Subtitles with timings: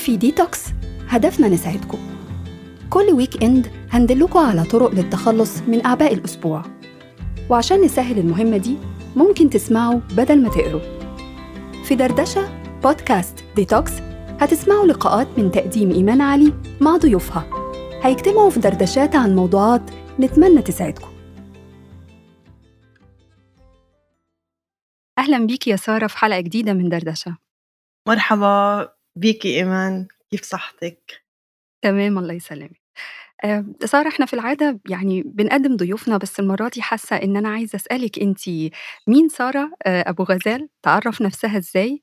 [0.00, 0.64] في ديتوكس
[1.08, 1.98] هدفنا نساعدكم.
[2.90, 6.62] كل weekend هندلكم على طرق للتخلص من أعباء الأسبوع.
[7.50, 8.76] وعشان نسهل المهمة دي
[9.16, 10.80] ممكن تسمعوا بدل ما تقروا.
[11.84, 13.92] في دردشة بودكاست ديتوكس
[14.40, 17.44] هتسمعوا لقاءات من تقديم إيمان علي مع ضيوفها.
[18.02, 19.90] هيجتمعوا في دردشات عن موضوعات
[20.20, 21.10] نتمنى تساعدكم.
[25.18, 27.36] أهلا بيكي يا سارة في حلقة جديدة من دردشة.
[28.08, 28.99] مرحبا.
[29.16, 31.22] بيكي إيمان كيف صحتك؟
[31.82, 32.80] تمام الله يسلمك.
[33.44, 37.76] آه، سارة إحنا في العادة يعني بنقدم ضيوفنا بس المرة دي حاسة إن أنا عايزة
[37.76, 38.40] أسألك انت
[39.08, 42.02] مين سارة؟ آه، أبو غزال تعرف نفسها إزاي؟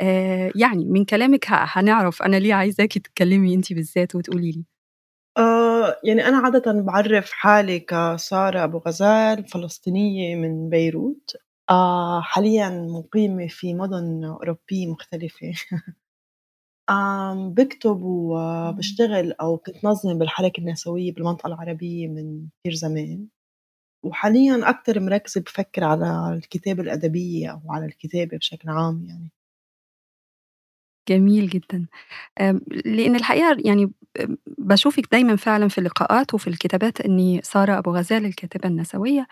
[0.00, 4.64] آه، يعني من كلامك هنعرف أنا ليه عايزاكي تتكلمي انت بالذات وتقولي لي.
[5.38, 11.32] آه يعني أنا عادة بعرف حالي كسارة أبو غزال فلسطينية من بيروت.
[11.70, 15.52] آه حاليا مقيمة في مدن أوروبية مختلفة.
[16.90, 23.26] آم بكتب وبشتغل أو كنت نظمة بالحركة النسوية بالمنطقة العربية من كتير زمان.
[24.04, 29.30] وحاليا أكتر مركزة بفكر على الكتابة الأدبية أو على الكتابة بشكل عام يعني.
[31.08, 31.86] جميل جدا.
[32.86, 33.92] لأن الحقيقة يعني
[34.58, 39.26] بشوفك دايما فعلا في اللقاءات وفي الكتابات إني سارة أبو غزال الكاتبة النسوية.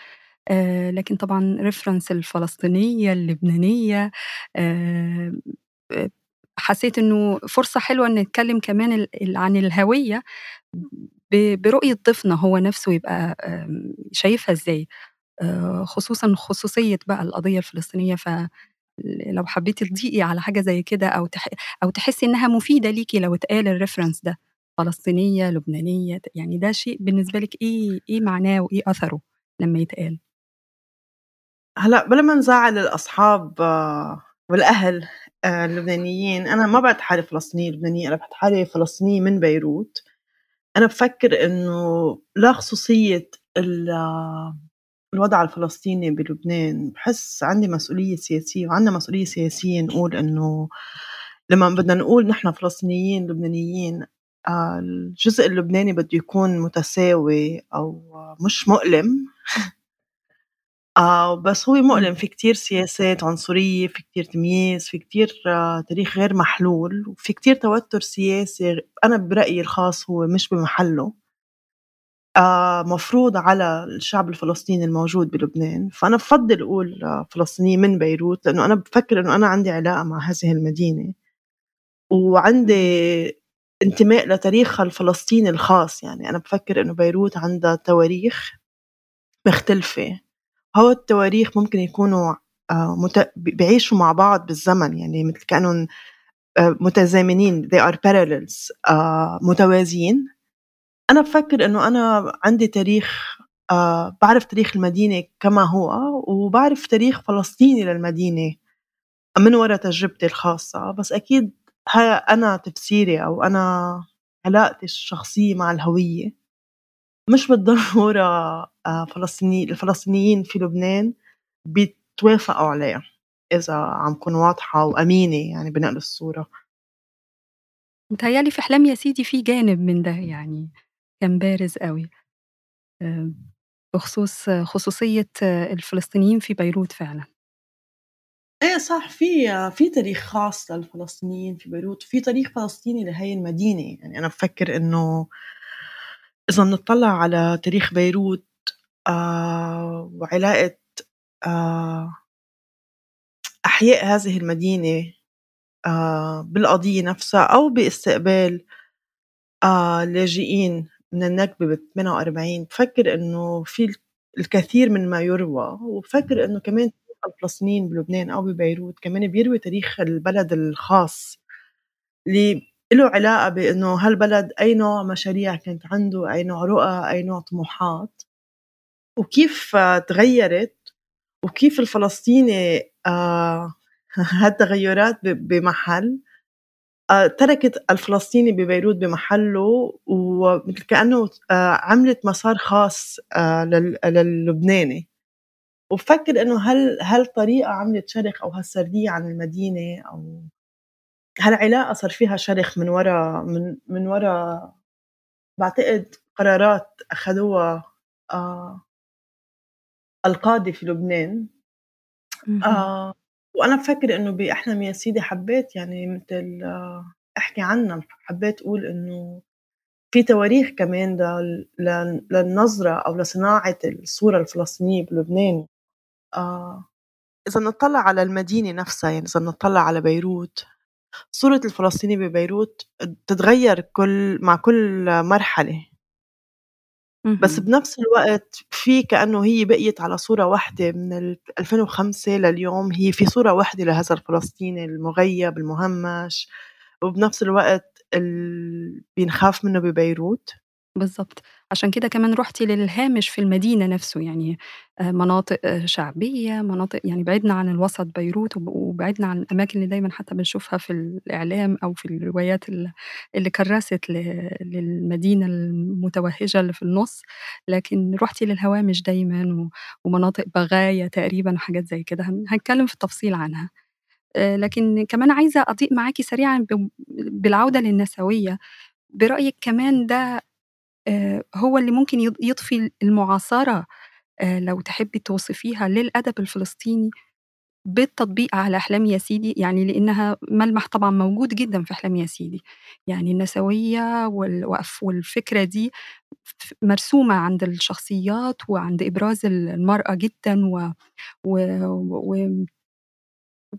[0.49, 4.11] آه، لكن طبعا reference الفلسطينية اللبنانية
[4.57, 5.35] آه،
[5.93, 6.11] آه،
[6.59, 10.23] حسيت إنه فرصة حلوة إن نتكلم كمان عن الهوية
[11.33, 13.37] ب- برؤية ضيفنا هو نفسه يبقى
[14.13, 14.89] شايفها إزاي.
[15.43, 18.17] آه، خصوصا خصوصية بقى القضية الفلسطينية.
[18.17, 21.49] فلو حبيتي تضيقي على حاجة زي كده أو تح
[21.85, 24.39] أو تحسي إنها مفيدة ليكي لو اتقال ال reference ده
[24.79, 29.21] فلسطينية لبنانية يعني ده شيء بالنسبة لك إيه إيه معناه وإيه أثره
[29.61, 30.19] لما يتقال؟
[31.79, 33.55] هلأ بلا ما نزعل الأصحاب
[34.53, 35.09] والأهل
[35.45, 36.47] آه، اللبنانيين.
[36.47, 39.99] أنا ما بعد حالي فلسطينية لبنانية أنا بعد حالي فلسطينية من بيروت.
[40.77, 44.59] أنا بفكر إنه لا خصوصية ال- آه،
[45.15, 46.91] الوضع الفلسطيني بلبنان.
[46.91, 50.69] بحس عندي مسؤولية سياسية وعندنا مسؤولية سياسية نقول إنه
[51.51, 54.07] لما بدنا نقول نحن فلسطينيين لبنانيين
[54.49, 59.27] آه، الجزء اللبناني بده يكون متساوي آه، مش مؤلم.
[60.97, 61.87] آه بس هو إمم.
[61.87, 67.33] مؤلم في كتير سياسات عنصرية في كتير تمييز في كتير آه تاريخ غير محلول وفي
[67.33, 71.13] كتير توتر سياسي أنا برأيي الخاص هو مش بمحله.
[72.37, 75.89] آه مفروض على الشعب الفلسطيني الموجود بلبنان.
[75.89, 80.19] فأنا بفضل أقول آه فلسطينية من بيروت لأنه أنا بفكر إنه أنا عندي علاقة مع
[80.31, 81.15] هذه المدينة.
[82.11, 82.75] وعندي
[83.83, 86.29] انتماء لتاريخها الفلسطيني الخاص يعني.
[86.31, 88.53] أنا بفكر إنه بيروت عندها تواريخ
[89.49, 90.21] مختلفة.
[90.77, 92.35] هو التواريخ ممكن يكونوا
[92.71, 93.09] آه،.
[93.37, 95.87] بيعيشوا مع بعض بالزمن يعني مثل كأنهم
[96.59, 100.29] آه، متزامنين they are parallels آه، متوازيين
[101.11, 103.39] أنا بفكر إنه أنا عندي تاريخ
[104.23, 105.93] بعرف تاريخ المدينة كما هو
[106.29, 108.55] وبعرف تاريخ فلسطيني للمدينة
[109.39, 111.53] من وراء تجربتي الخاصة بس أكيد
[112.31, 114.05] أنا تفسيري أو أنا
[114.47, 116.42] علاقتي الشخصية مع الهوية
[117.31, 118.23] مش بالضرورة
[118.87, 121.15] آه، فلسطيني الفلسطينيين في لبنان
[121.69, 123.03] بيتوافقوا عليها
[123.53, 126.51] إذا عم كون واضحة وأمينة يعني بنقل الصورة.
[128.13, 130.71] متهيأ لي في أحلام يا سيدي في جانب من ده يعني
[131.21, 132.11] كان بارز أوي
[133.03, 133.35] آآ
[133.95, 137.25] بخصوص خصوصية الفلسطينيين في بيروت فعلًا.
[138.63, 139.27] إيه صح في
[139.71, 143.99] في تاريخ خاص للفلسطينيين في بيروت وفي تاريخ فلسطيني لهي المدينة.
[144.01, 145.29] يعني أنا بفكر إنه
[146.51, 148.45] إذا بنطلع على تاريخ بيروت
[149.09, 150.77] آه وعلاقة
[151.47, 152.17] آه
[153.67, 155.13] أحياء هذه المدينة
[155.87, 158.65] آه بالقضية نفسها أو باستقبال
[159.65, 163.95] آه اللاجئين من النكبة ب 48 بفكر إنه في
[164.39, 166.91] الكثير من ما يروى وبفكر إنه كمان
[167.27, 171.39] الفلسطينيين بلبنان أو ببيروت كمان بيروي تاريخ البلد الخاص
[172.27, 177.41] اللي له علاقة بإنه هالبلد أي نوع مشاريع كانت عنده أي نوع رؤى أي نوع
[177.41, 178.23] طموحات.
[179.19, 179.77] وكيف
[180.09, 180.77] تغيرت؟
[181.45, 183.75] وكيف الفلسطيني آه
[184.43, 186.21] هالتغيرات بمحل؟
[187.11, 195.09] آه، تركت الفلسطيني ببيروت بمحله ومثل كأنه آه، عملت مسار خاص لل- للبناني.
[195.93, 200.43] وبفكر إنه هل هالطريقة عملت شرخ أو هالسردية عن المدينة أو
[201.41, 204.75] هالعلاقة صار فيها شرخ من وراء من من وراء
[205.59, 207.85] بعتقد قرارات أخذوها
[208.33, 208.83] آه
[210.27, 211.47] القادة في لبنان.
[212.65, 213.15] آه
[213.57, 219.43] وأنا بفكر إنه بأحلم يا سيدي حبيت يعني مثل آه أحكي عنها حبيت أقول إنه
[220.15, 221.17] في تواريخ كمان
[222.31, 225.67] للنظرة أو لصناعة الصورة الفلسطينية بلبنان.
[226.37, 226.85] آه.
[227.49, 230.67] إذا نطلع على المدينة نفسها يعني إذا نطلع على بيروت
[231.33, 232.87] صورة الفلسطيني ببيروت
[233.27, 235.87] تتغير كل مع كل مرحلة.
[237.41, 243.27] بس بنفس الوقت في كأنه هي بقيت على صورة واحدة من 2005 لليوم هي في
[243.27, 246.49] صورة واحدة لهذا الفلسطيني المغيب المهمش
[247.05, 250.51] وبنفس الوقت اللي بينخاف منه ببيروت.
[250.99, 251.43] بالضبط،
[251.73, 254.59] عشان كده كمان رُحتِ للهامش في المدينة نفسه، يعني
[255.01, 259.87] آآ مناطق آه، شعبية، مناطق يعني بعدنا عن الوسط بيروت وب وبعدنا عن الأماكن اللي
[259.91, 262.93] دايمًا حتى بنشوفها في الإعلام أو في الروايات ال
[263.37, 264.11] اللي كرّست
[264.63, 267.23] للمدينة المتوهجة اللي في النُص،
[267.69, 269.69] لكن رُحتِ للهوامش دايمًا
[270.05, 273.71] ومناطق بغايا تقريبًا وحاجات زي كده، هن هنتكلم في التفصيل عنها.
[274.37, 276.67] آآ لكن كمان عايزة أضيء معاكِ سريعًا
[277.33, 278.59] بالعودة للنسوية،
[279.11, 280.43] برأيِك كمان ده
[281.57, 283.87] هو اللي ممكن يض يضفي المعاصرة
[284.41, 287.11] آآ لو تحبّي توصفيها للأدب الفلسطيني
[287.87, 292.63] بالتطبيق على أحلام يا سيدي، يعني لإنها ملمح طبعًا موجود جدًا في أحلام يا سيدي،
[293.09, 294.27] يعني النسوية
[295.03, 295.93] والفكرة دي
[296.83, 300.93] مرسومة عند الشخصيات وعند إبراز ال المرأة جدًا و
[301.45, 301.59] و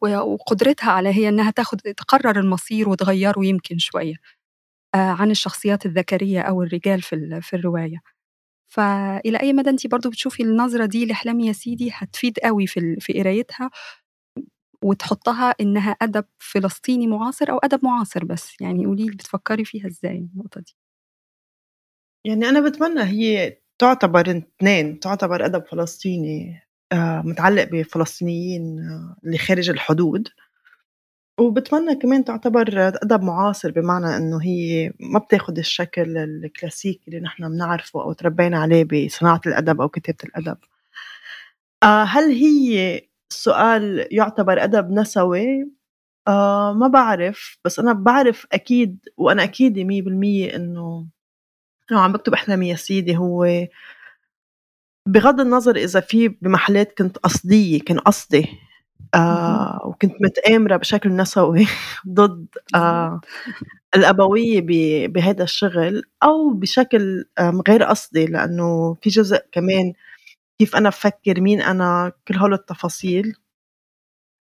[0.01, 4.13] و وقدرتها على هي إنها تاخد تقرر المصير وتغيّره يمكن شوية.
[4.15, 4.42] آآ
[4.99, 7.97] عن الشخصيات الذكرية أو الرجال في في الرواية.
[8.73, 13.13] فإلى أي مدى أنتِ برضه بتشوفي النظرة دي لأحلام يا سيدي هتفيد أوي في في
[13.21, 13.69] قرايتها
[14.83, 20.17] وتحطّها إنها أدب فلسطيني معاصر أو أدب معاصر بس، يعني قولي لي بتفكّري فيها إزاي
[20.35, 20.75] النقطة دي؟
[22.25, 26.59] يعني أنا باتمنى هي تعتبر 2 تعتبر أدب فلسطيني
[26.91, 30.27] آآ متعلّق بفلسطينيين آه، اللي خارج الحدود،
[31.39, 38.01] وباتمنى كمان تعتبر أدب معاصر بمعنى إنه هي ما بتاخُد الشكل الكلاسيكي اللي نحن بنعرفه
[38.03, 40.57] أو تربّينا عليه بصناعة الأدب أو كتابة الأدب.
[41.83, 43.01] آآ هل هي
[43.31, 45.71] السؤال يُعتبر أدب نسوي؟
[46.27, 51.07] آآ ما بعرف، بس أنا بعرف أكيد وأنا أكيدة 100% إنه
[51.91, 53.45] إنه عم باكتب أحلامي يا سيدي هو
[55.07, 58.45] بغض النظر إذا في بمحلات كنت قصدية كان قصدي
[59.15, 61.67] آه وكنت متآمرة بشكل نسوي
[62.09, 63.21] ضد آه
[63.95, 64.61] الأبوية
[65.07, 67.25] بهذا الشغل أو بشكل
[67.69, 69.93] غير قصدي لأنه في جزء كمان
[70.59, 73.37] كيف أنا بفكر مين أنا كل هول التفاصيل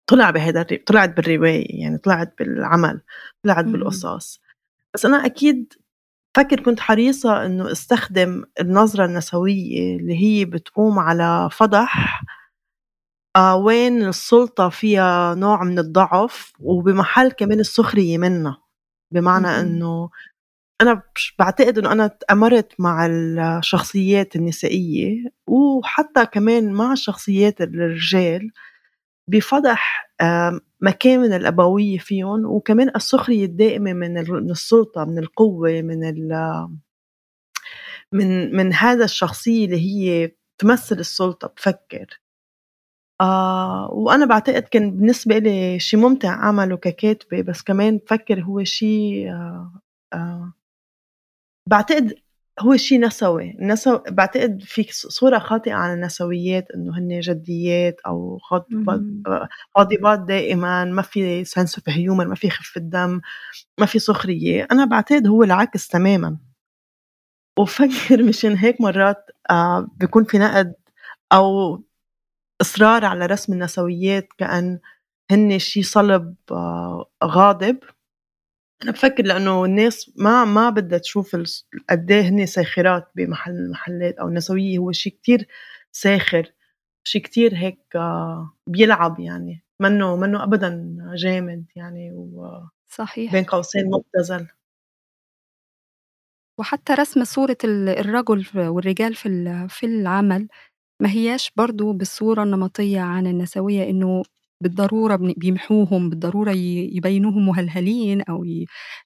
[0.08, 3.02] طلع بهذا طلعت بالرواية يعني طلعت بالعمل
[3.44, 4.42] طلعت بالقصص.
[4.94, 5.74] بس أنا أكيد
[6.38, 12.39] فكر كنت حريصة إنه أستخدم النظرة النسوية اللي هي بتقوم على فضح آه
[13.40, 18.58] وين السُلطة فيها نوع من الضعف، وبمحل كمان السخرية منّا،
[19.14, 20.10] بمعنى إنه
[20.82, 21.04] أنا
[21.40, 28.52] بعتقد إنه أنا تآمرت مع الشخصيات النسائية، وحتى كمان مع الشخصيات الرجال
[29.30, 30.12] بفضح
[30.82, 34.20] مكامن الأبوية فيهم، وكمان السخرية الدائمة من
[34.52, 36.34] السُلطة، من القوة، من ال
[38.14, 42.22] من من هذا الشخصية اللي هي تمثّل السُلطة بتفكّر.
[43.22, 49.30] آه وأنا بعتقد كان بالنسبة إلي شي مُمتع أعمله ككاتبة، بس كمان بفكّر هو شي
[49.32, 49.72] آه
[50.14, 50.54] آه
[51.68, 52.14] باعتقد
[52.60, 59.02] هو شي نسوي، نسو باعتقد في صورة خاطئة عن النسويات إنه هن جديات أو غاضبات
[59.78, 63.22] غاضبات دائمًا، ما في sense of humor ما في خفة دم،
[63.80, 66.38] ما في سخرية، أنا باعتقد هو العكس تمامًا،
[67.60, 70.74] وبفكّر مشان هيك مرات آه بيكون في نقد
[71.34, 71.78] أو
[72.62, 74.80] إصرار على رسم النسويات كأن
[75.32, 77.80] هن شي صلب آه، غاضب.
[78.84, 81.36] أنا بفكر لإنه الناس ما ما بدها تشوف
[81.90, 85.48] قد إيه هن ساخرات بمحل من المحلات أو النسوية هو شي كتير
[85.92, 86.54] ساخر
[87.04, 89.64] شي كتير هيك آه، بيلعب يعني.
[89.80, 93.32] منه منه أبدا جامد يعني و صحيح.
[93.32, 94.48] بين قوسين مبتذل.
[96.60, 100.48] وحتى رسم صورة الرجل والرجال في في العمل
[101.02, 104.24] ما هياش برضه بالصورة النمطية عن النسوية إنه
[104.64, 108.46] بالضرورة بيمحوهم، بالضرورة يبينوهم مهلهلين أو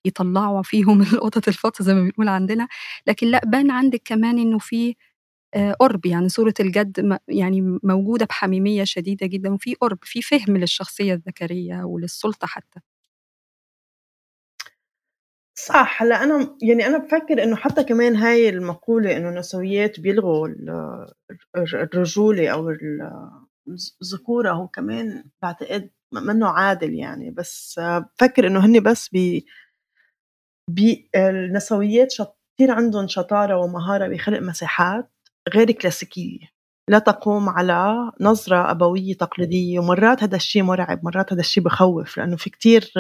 [0.06, 2.68] يطلّعوا فيهم القطط الفاطة زي ما بنقول عندنا،
[3.08, 4.96] لكن لأ بان عندِك كمان إنه في
[5.56, 11.14] آآ قُرب، يعني صورة الجَد يعني موجودة بحميمية شديدة جدًا وفي قُرب، في فِهم للشخصية
[11.14, 12.80] الذكرية وللسُلطة حتى.
[15.68, 20.48] صح، هلأ أنا يعني أنا بافكّر إنه حتى كمان هاي المقولة إنه النسويات بيلغوا
[21.76, 22.70] الرجولة أو
[24.02, 29.10] الذكورة هو كمان باعتقد منّه عادل يعني، بس بافكّر إنه هن بس
[30.70, 35.12] بي النسويات شط كتير عندهم شطارة ومهارة بخلق مساحات
[35.56, 36.40] غير كلاسيكية
[36.90, 42.36] لا تقوم على نظرة أبوية تقليدية ومرات هذا الشيء مرعب مرات هذا الشيء بخوف لأنه
[42.38, 42.92] في كتير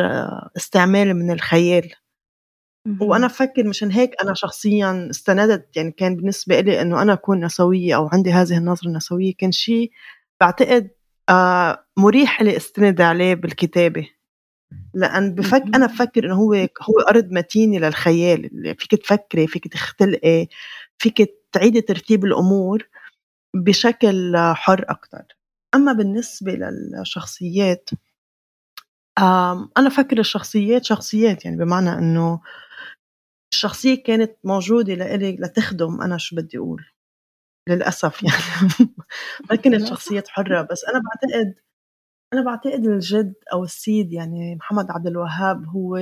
[0.57, 1.91] استعمال من الخيال.
[3.01, 7.95] وأنا بفكر مشان هيك أنا شخصيا استندت يعني كان بالنسبة لي إنه أنا أكون نسوية
[7.95, 9.91] أو عندي هذه النظرة النسوية كان شيء
[10.41, 10.89] بعتقد
[11.29, 14.09] آه، مريح لي استند عليه بالكتابة.
[14.93, 20.47] لأن بفك أنا بفكر إنه هو هو أرض متينة للخيال فيك تفكري فيك تختلقي
[20.97, 22.87] فيك تعيدي ترتيب الأمور
[23.55, 25.37] بشكل حر أكتر.
[25.75, 27.89] أما بالنسبة للشخصيات
[29.77, 32.39] أنا فكر الشخصيات شخصيات يعني بمعنى إنه
[33.53, 36.85] الشخصية كانت موجودة لإلي لتخدم أنا شو بدي أقول؟
[37.69, 38.89] للأسف يعني.
[39.51, 41.55] ما كانت شخصيات حرة بس أنا بعتقد
[42.33, 45.97] أنا بعتقد الجد أو السيد يعني محمد عبد الوهاب هو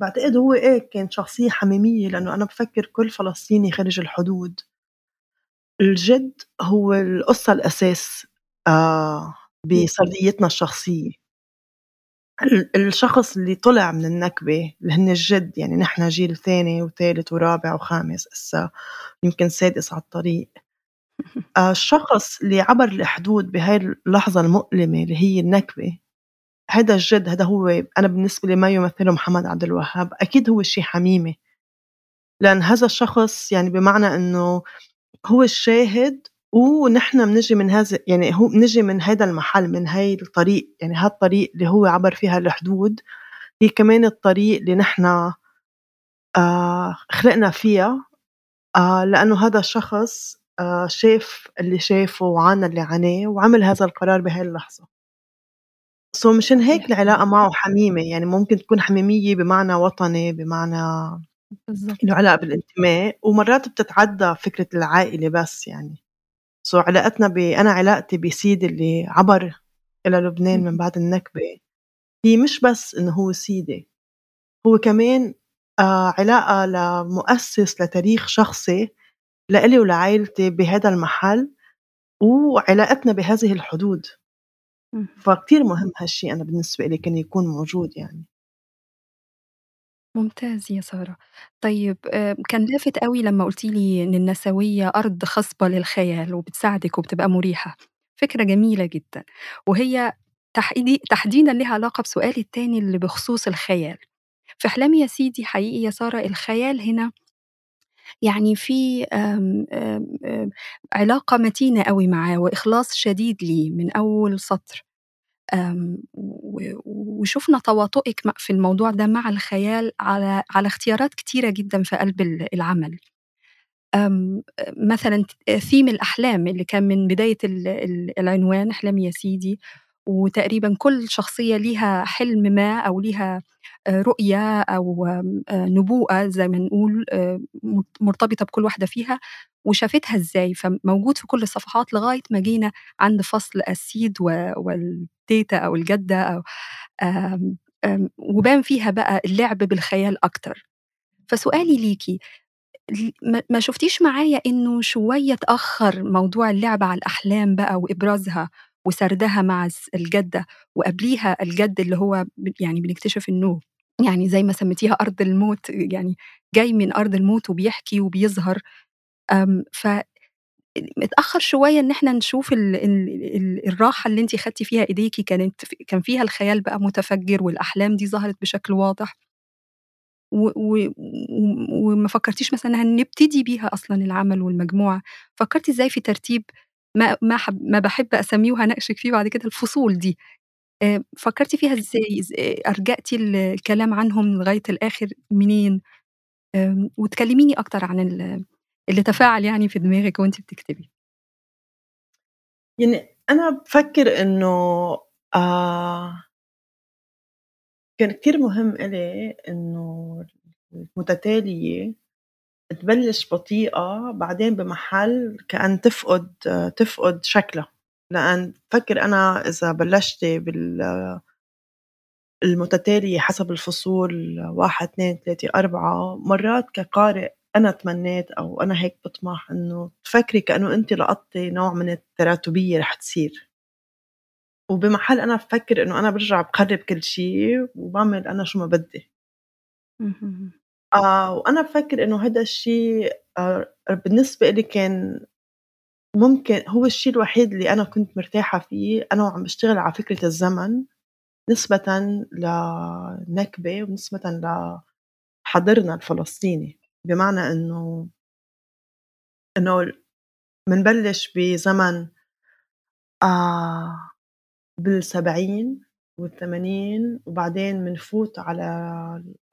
[0.00, 4.60] بعتقد هو إيه كان شخصية حميمية لأنه أنا بفكر كل فلسطيني خارج الحدود.
[5.80, 8.26] الجد هو القصة الأساس
[8.68, 9.34] آه
[9.66, 11.19] بسرديتنا الشخصية.
[12.76, 18.28] الشخص اللي طلع من النكبة اللي هن الجد يعني نحن جيل ثاني وثالث ورابع وخامس
[18.32, 18.70] هسا
[19.22, 20.50] يمكن سادس على الطريق.
[21.56, 25.98] آه، الشخص اللي عبر الحدود بهاي اللحظة المؤلمة اللي هي النكبة
[26.70, 27.68] هذا الجد هذا هو
[27.98, 31.38] أنا بالنسبة لي ما يمثله محمد عبد الوهاب أكيد هو شيء حميمي
[32.40, 34.62] لأن هذا الشخص يعني بمعنى إنه
[35.26, 40.70] هو الشاهد ونحن بنجي من هذا يعني هو بنجي من هذا المحل من هاي الطريق
[40.80, 43.00] يعني هذا الطريق اللي هو عبر فيها الحدود
[43.62, 45.32] هي كمان الطريق اللي نحن
[46.36, 48.06] آه خلقنا فيها
[48.76, 54.42] آه لأنه هذا الشخص آه شاف اللي شافه وعانى اللي عاناه وعمل هذا القرار بهاي
[54.42, 54.86] اللحظة.
[56.16, 60.76] سو مشان هيك العلاقة معه حميمة يعني ممكن تكون حميمية بمعنى وطني بمعنى
[61.68, 62.04] بالضبط.
[62.04, 66.02] له علاقة بالانتماء ومرات بتتعدى فكرة العائلة بس يعني.
[66.66, 69.60] سو علاقتنا ب أنا علاقتي بسيدي اللي عبر
[70.06, 71.58] إلى لبنان من بعد النكبة.
[72.24, 73.88] هي مش بس إنه هو سيدي
[74.66, 75.34] هو كمان
[75.78, 78.88] آه علاقة لمؤسس لتاريخ شخصي
[79.50, 81.50] لإلي ولعائلتي بهذا المحل
[82.22, 84.06] وعلاقتنا بهذه الحدود.
[85.18, 88.24] فكتير مهم هالشي أنا بالنسبة إلي كان يكون موجود يعني.
[90.14, 91.16] ممتاز يا سارة.
[91.60, 97.30] طيب آآ كان لافت أوي لمّا قُلتِ لي إن النسوية أرض خصبة للخيال وبتساعدِك وبتبقى
[97.30, 97.76] مُريحة،
[98.16, 99.24] فكرة جميلة جدًا،
[99.66, 100.12] وهي
[100.54, 103.98] تحدي تحديدًا ليها علاقة بسؤالي التاني اللي بخصوص الخيال.
[104.58, 107.12] في أحلامي يا سيدي حقيقي يا سارة الخيال هنا
[108.22, 109.06] يعني في
[110.92, 114.84] علاقة متينة أوي معاه وإخلاص شديد ليه من أول سطر.
[116.86, 122.20] وشُفنا تواطؤِك في الموضوع ده مع الخيال على على اختيارات كتيرة جدًا في قلب
[122.54, 122.98] العمل.
[124.78, 125.24] مثلًا
[125.60, 127.38] ثيم الأحلام اللي كان من بداية
[128.18, 129.60] العنوان أحلام يا سيدي،
[130.10, 133.42] وتقريبًا كل شخصية ليها حلم ما أو ليها
[133.90, 135.06] رؤية أو
[135.52, 137.06] نبوءة زي ما نقول
[138.00, 139.20] مرتبطة بكل واحدة فيها
[139.64, 144.16] وشافتها إزاي، فموجود في كل الصفحات لغاية ما جينا عند فصل السيد
[144.56, 146.42] والتيتا أو الجدة أو
[148.18, 150.68] وبان فيها بقى اللعب بالخيال أكتر.
[151.28, 152.22] فسؤالي ليكِ
[153.50, 158.50] ما شُفتيش معايا إنه شوية اتأخّر موضوع اللعب على الأحلام بقى وإبرازها
[158.86, 160.46] وسردها مع الجدة
[160.76, 162.24] وقبليها الجد اللي هو
[162.60, 163.60] يعني بنكتشف إنه
[164.06, 166.16] يعني زي ما سميتيها أرض الموت يعني
[166.54, 168.58] جاي من أرض الموت وبيحكي وبيظهر
[169.72, 169.88] ف
[170.98, 175.62] متأخّر شوية إن إحنا نشوف ال ال ال الراحة اللي أنتِ خدتِ فيها إيديكِ كانت
[175.88, 179.16] كان فيها الخيال بقى متفجّر والأحلام دي ظهرت بشكل واضح.
[180.32, 185.02] وما فكّرتيش مثلًا إنها نبتدي بيها أصلًا العمل والمجموعة،
[185.36, 186.44] فكّرتِ إزاي في ترتيب
[186.96, 190.18] ما ما حب ما باحب أسميه وهاناقشِك فيه بعد كده الفصول دي،
[190.82, 192.32] آآ فكّرتِ فيها إزاي؟ إز
[192.68, 195.82] أرجأتِ الكلام عنهم لغاية الآخر منين؟
[196.98, 198.44] وتكلّميني أكتر عن ال
[198.90, 200.90] اللي تفاعل يعني في دماغِك وأنتِ بتكتبي.
[202.78, 204.46] يعني أنا بافكّر إنه
[205.34, 206.24] آه
[207.98, 210.26] كان كتير مهم إلي إنه
[210.74, 211.94] المتتالية
[212.74, 216.32] تبلّش بطيئة بعدين بمحل كأن تفقد
[216.76, 217.68] تفقد شكلها،
[218.12, 220.82] لأن بفكّر أنا إذا بلّشتِ بال
[222.44, 229.50] المتتالية حسب الفصول 1، 2، 3، 4 مرات كقارئ أنا تمنّيت أو أنا هيك بطمح
[229.50, 233.48] إنه تفكري كإنه أنتِ لقطتِ نوع من التراتبية رح تصير.
[234.68, 239.10] وبمحل أنا بفكّر إنه أنا بارجع باخرّب كل شي وبعمل أنا شو ما بدّي.
[240.94, 243.06] آه، وأنا بافكّر إنه هيدا الشي
[243.38, 245.20] آآ بالنسبة إلي كان
[246.16, 250.84] ممكن هو الشي الوحيد اللي أنا كنت مرتاحة فيه، أنا وعم باشتغل على فكرة الزمن
[251.50, 251.82] نسبةً
[252.32, 254.20] لنكبة ونسبةً
[255.46, 258.08] لحاضرنا الفلسطيني، بمعنى إنه
[259.58, 259.92] إنه
[260.68, 262.08] منبلّش بزمن
[263.22, 264.12] آآ
[264.82, 265.89] بال70
[266.28, 268.62] وال80 وبعدين منفوت على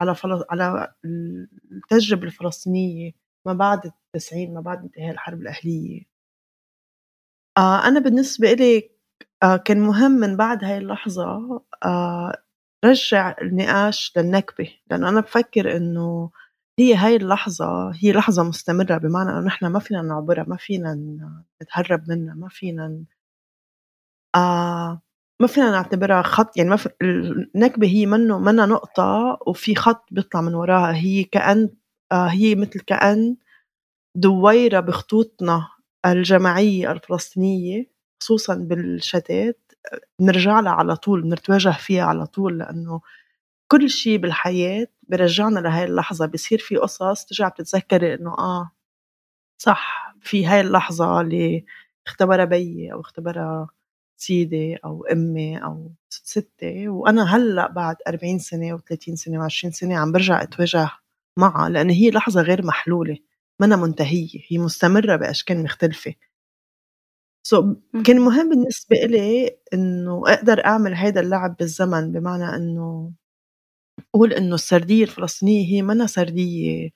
[0.00, 3.12] على فل على ال التجربة الفلسطينية
[3.46, 6.02] ما بعد ال90 ما بعد انتهاء الحرب الأهلية.
[7.58, 8.90] آآ أنا بالنسبة إلي
[9.42, 11.24] آآ كان مهم من بعد هاي اللحظة
[11.84, 12.42] آآ
[12.84, 16.30] رجّع النقاش للنكبة، لإنه أنا بافكّر إنه
[16.78, 20.94] هي هاي اللحظة هي لحظة مستمرة، بمعنى إنه نحن ما فينا نعبرها، ما فينا
[21.62, 23.04] نتهرّب منّا، ما فينا
[24.34, 25.00] آآ
[25.40, 30.04] ما فينا نعتبرها خط يعني ما ف ال النكبة هي منّه منّا نقطة وفي خط
[30.10, 31.70] بيطلع من وراها، هي كأن
[32.12, 33.36] آآ هي متل كأن
[34.16, 35.68] دويرة بخطوطنا
[36.06, 37.86] الجماعية الفلسطينية
[38.22, 39.60] خصوصًا بالشتات.
[40.20, 43.00] بنرجع لها على طول، بنتواجه فيها على طول، لإنه
[43.72, 48.70] كل شي بالحياة بيرجّعنا لهاي اللحظة، بيصير في قصص ترجع بتتذكّري إنه آه
[49.58, 51.64] صح في هاي اللحظة اللي
[52.06, 53.68] اختبرها بيي أو اختبرها
[54.18, 60.12] سيدي أو أمي أو ستّي، وأنا هلأ بعد 40 سنة و30 سنة و20 سنة عم
[60.12, 60.90] بارجع أتواجه
[61.38, 63.18] معها، لإن هي لحظة غير محلولة
[63.60, 66.14] مَنّا منتهية، هي مستمرة بأشكال مختلفة.
[67.44, 67.74] so
[68.06, 68.18] كان.
[68.20, 73.12] مهم بالنسبة إلي إنه أقدر أعمل هيدا اللعب بالزمن، بمعنى إنه
[74.14, 76.90] أقول إنه السردية الفلسطينية هي مَنّا سردية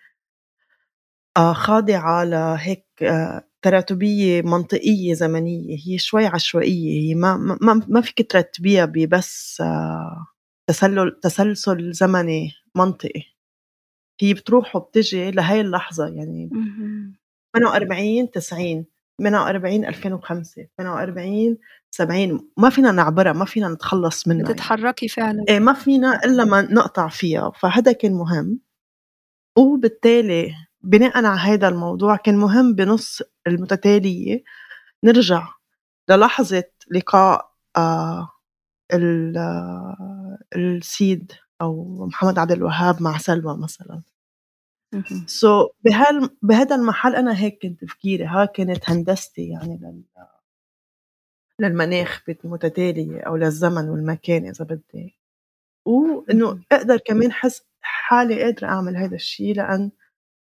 [1.37, 8.31] آآ خاضعة لهيك آآ تراتبية منطقية زمنية، هي شوي عشوائية، هي ما ما ما فيكِ
[8.33, 9.63] ترتبيها ببس
[10.69, 13.23] تسلل تسلسل زمني منطقي،
[14.21, 17.15] هي بتروح وبتيجي لهاي اللحظة يعني اهم.
[17.57, 18.87] 48 90
[19.21, 21.59] 48 2005 48
[21.91, 25.45] 70 ما فينا نعبرها، ما فينا نتخلّص منّا يعني، بتتحرّكي فعلًا.
[25.49, 28.61] إيه ما فينا إلّا ما نقطع فيها، فهيدا كان مهم،
[29.59, 34.45] وبالتالي بناءً على هيدا الموضوع كان مهم بنُص المتتالية
[35.05, 35.49] نرجع
[36.11, 38.29] للحظة لقاء آآ
[38.95, 39.39] ال
[40.57, 44.03] السيد أو محمد عبد الوهاب مع سلوى مثلًا.
[44.95, 45.27] اهم.
[45.29, 50.03] so بهال بهيدا المحل أنا هيك كان تفكيري، هاي كانت هندستي يعني لل
[51.61, 55.15] للمناخ بالمتتالية أو للزمن والمكان إذا بدِّك،
[55.87, 56.61] وإنه.
[56.73, 59.91] أقدر كمان أحس حالي قادرة أعمل هيدا الشي لإن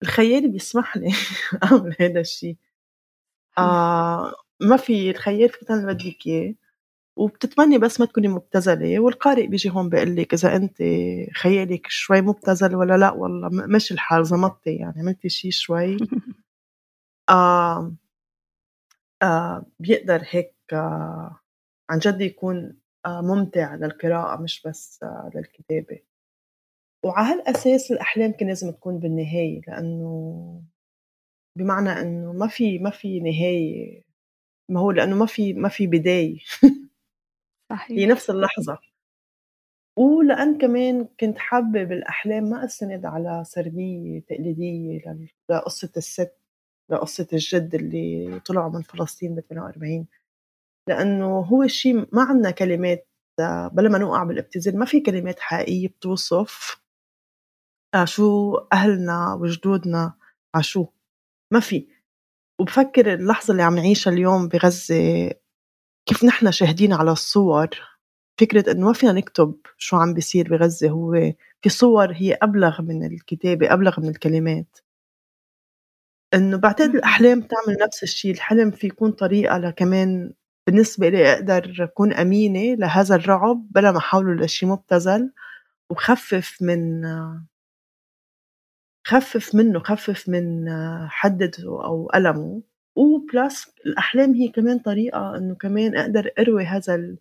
[0.02, 1.12] الخيال بيسمح لي
[1.64, 2.56] أعمل هيدا الشي.
[3.56, 3.68] صحيح.
[3.68, 6.54] آآ ما في الخيال فيك اللي بدِّك إياه،
[7.16, 10.76] وبتتمنّي بس ما تكوني مبتذلة، والقارئ بييجي هون بيقول لِك إذا أنتِ
[11.36, 15.96] خيالِك شوي مبتذل والّا لأ والله م مشي الحال زمطتِ يعني عملتِ شي شوي
[17.30, 17.98] آمم
[19.22, 20.54] آآ بيقدر هيك
[21.90, 26.00] عن جد يكون آآ ممتع للقراءة مش بس للكتابة.
[27.04, 30.62] وعلى هالأساس الأحلام كان لازم تكون بالنهاية، لإنه
[31.58, 34.02] بمعنى إنه ما في ما في نهاية،
[34.70, 36.38] ما هو لإنه ما في ما في بداية هي
[37.70, 38.08] صحيح.
[38.08, 38.78] نفس اللحظة.
[39.98, 46.34] ولأن كمان كنت حابة بالأحلام ما أستند على سردية تقليدية لل لقصة الست،
[46.90, 50.06] لقصة الجد اللي طلعوا من فلسطين ب48
[50.88, 53.08] لإنه هو الشي ما عندنا كلمات
[53.72, 56.82] بلا ما نوقع بالابتذال، ما في كلمات حقيقية بتوصف
[58.04, 60.12] شو أهلنا وجدودنا
[60.54, 60.92] عاشوه،
[61.52, 61.88] ما في.
[62.60, 65.30] وبافكّر اللحظة اللي عم نعيشها اليوم بغزّة
[66.06, 67.68] كيف نحن شاهدين على الصور،
[68.40, 71.12] فكرة إنه ما فينا نكتب شو عم بيصير بغزّة هو
[71.62, 74.78] في صور هي أبلغ من الكتابة، أبلغ من الكلمات.
[76.34, 76.96] إنه باعتقد اهم.
[76.96, 80.32] الأحلام بتعمل نفس الشي، الحلم في يكون طريقة لكمان
[80.66, 85.32] بالنسبة إلي أقدر أكون أمينة لهذا الرعب بلا ما أحوله لشي مبتذل،
[85.90, 87.02] وخفف من
[89.08, 90.66] خفف منّه، خفف من
[91.08, 92.62] حدّته أو ألمه،
[92.98, 97.18] وplus الأحلام هي كمان طريقة إنه كمان أقدر أروي هذا ال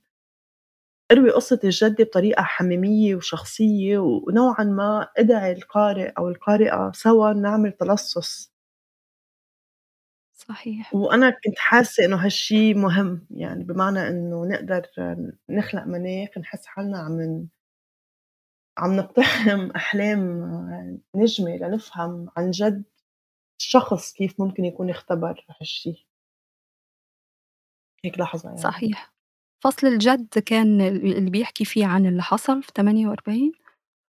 [1.12, 8.48] أروي قصة الجدة بطريقة حميمية وشخصية، ونوعًا ما أدعي القارئ أو القارئة سوا نعمل تلصُّص.
[10.40, 10.96] صحيح.
[10.96, 14.82] وأنا كنت حاسة إنه هالشي مهم، يعني بمعنى إنه نقدر
[15.50, 17.48] نخلق مناخ نحس حالنا عم
[18.78, 20.20] عم نقتحم أحلام
[21.16, 22.84] نجمة لنفهم عن جد
[23.62, 26.06] الشخص كيف ممكن يكون اختبر هالشي.
[28.06, 28.62] هيك لحظة يعني.
[28.62, 29.14] صحيح.
[29.64, 33.52] فصل الجَد كان ال اللي بيحكي فيه عن اللي حصل في 48؟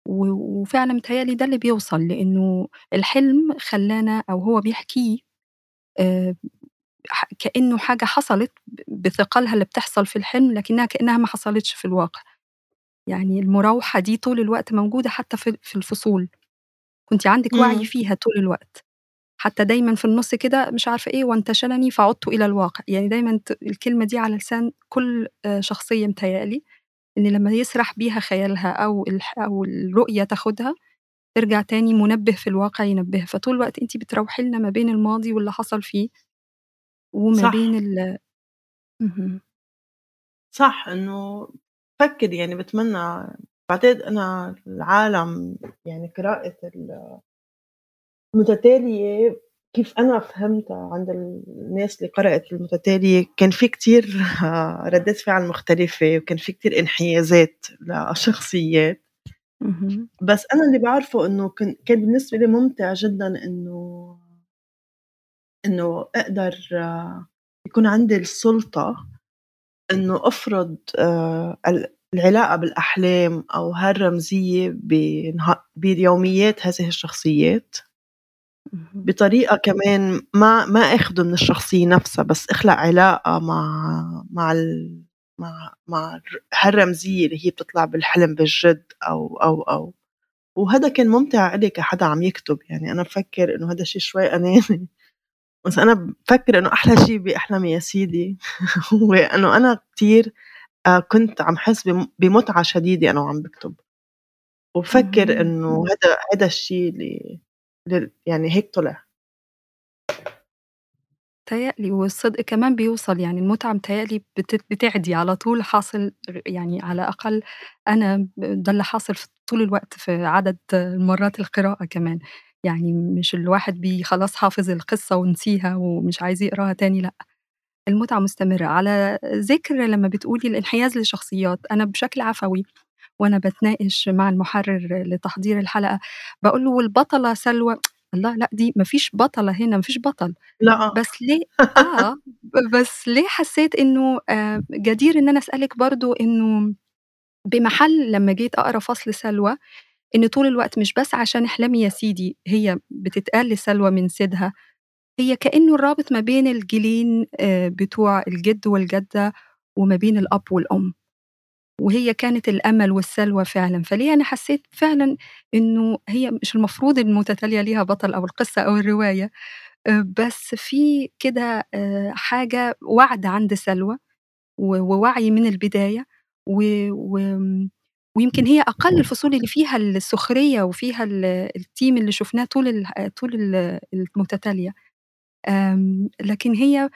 [0.08, 0.26] و
[0.62, 5.20] وفعلًا متهيأ لي ده اللي بيوصل، لإنه الحلم خلّانا أو هو بيحكيه
[6.00, 6.36] آآ
[7.10, 8.54] ح كإنه حاجة حصلت
[8.90, 12.22] بثقلها اللي بتحصل في الحلم، لكنها كإنها ما حصلتش في الواقع.
[13.10, 16.30] يعني المراوحة دي طول الوقت موجودة حتى في في الفصول،
[17.06, 17.86] كنتِ عندِك وعي إمم.
[17.86, 18.86] فيها طول الوقت،
[19.42, 24.06] حتى دايمًا في النُص كده مش عارفة إيه "وانتشلني فعُدت إلى الواقع." يعني دايمًا الكلمة
[24.06, 26.64] دي على لسان كل آآ شخصية متهيأ لي،
[27.20, 29.06] إن لمّا يسرح بيها خيالها أو
[29.40, 30.76] أو الرؤية تاخدها،
[31.38, 35.52] ترجع تاني منبه في الواقع ينبهها، فطول الوقت أنتِ بتراوحي لنا ما بين الماضي واللي
[35.54, 36.10] حصل فيه
[37.14, 37.80] وما بين صح.
[37.80, 38.18] ال
[39.04, 39.42] اهم.
[40.52, 41.48] صح، إنه
[42.02, 43.28] بافكّر يعني باتمنى
[43.70, 47.20] بعتقد أنا العالم يعني قراءة ال
[48.36, 49.42] متتالية
[49.74, 54.06] كيف أنا فهمتها عند الناس اللي قرأت المتتالية، كان في كتير
[54.94, 59.04] ردّات فعل مختلفة، وكان في كتير انحيازات لشخصيات.
[60.22, 64.18] بس أنا اللي باعرفه إنه كان كان بالنسبة لي ممتع جدًا إنه
[65.66, 66.56] إنه أقدر
[67.68, 69.08] يكون عندي السُلطة
[69.94, 74.76] إنه أفرض آآ ال العلاقة بالأحلام أو هالرمزية
[75.76, 77.76] بيوميات هذه الشخصيات.
[78.96, 85.02] بطريقة كمان ما ما آخده من الشخصية نفسها، بس أخلق علاقة مع مع ال
[85.40, 89.94] مع مع الر هالرمزية اللي هي بتطلع بالحلم بالجد أو، أو، أو،
[90.56, 94.88] وهيدا كان ممتع إلي كحدا عم يكتب، يعني أنا بافكّر إنه هيدا الشي شوي أناني،
[95.66, 98.38] بس أنا بافكّر إنه أحلى شي بأحلم يا سيدي
[98.94, 100.34] هو إنه أنا كتير
[100.88, 103.76] آآ كنت عم حس بم بمتعة شديدة أنا وعم باكتب.
[104.76, 105.40] وبافكّر اهم.
[105.42, 107.40] إنه هيدا هيدا الشي اللي
[108.28, 109.06] يعني هيك طلع.
[111.48, 116.12] متهيأ لي والصدق كمان بيوصل، يعني المتعة متهيأ لي بت بتعدي على طول حاصل
[116.48, 117.42] يعني على الأقل
[117.88, 122.20] أنا ده اللي حاصل ف طول الوقت في عدد مرات القراءة كمان،
[122.64, 127.12] يعني مش الواحد بي خلاص حافظ القصة ونسيها ومش عايز يقراها تاني لأ،
[127.88, 128.66] المتعة مستمرة.
[128.66, 132.64] على ذكر لمّا بتقولي الانحياز لشخصيات، أنا بشكل عفوي
[133.20, 136.00] وأنا باتناقش مع المحرر لتحضير الحلقة،
[136.44, 137.78] باقول له: "والبطلة سلوى"
[138.16, 140.94] الله لأ دي ما فيش بطلة هنا، ما فيش بطل، لأ.
[140.94, 141.42] بس ليه
[142.00, 142.18] آه،
[142.74, 146.76] بس ليه حسيت إنه آآ جدير إن أنا أسألِك برضه إنه
[147.48, 149.58] بمحل لمّا جيت أقرأ فصل سلوى،
[150.16, 154.54] إن طول الوقت مش بس عشان احلمي يا سيدي هي بتتقال لسلوى من سيدها،
[155.20, 159.34] هي كإنه الرابط ما بين الجيلين آآ بتوع الجد والجدة
[159.78, 160.94] وما بين الأب والأم،
[161.82, 165.18] وهي كانت الأمل والسلوى فعلًا، فليه أنا حسيت فعلًا
[165.56, 169.32] إنه هي مش المفروض المتتالية ليها بطل أو القصة أو الرواية،
[169.88, 173.98] آآ بس في كده آآ حاجة وعد عند سلوى
[174.60, 176.06] و ووعي من البداية
[176.48, 177.72] و وآمم
[178.20, 182.86] ويمكن هي أقل الفصول اللي فيها السخرية وفيها ال الteam اللي شُفناه طول
[183.18, 183.80] طول ال
[184.18, 184.72] المتتالية،
[185.50, 186.90] آمم لكن هي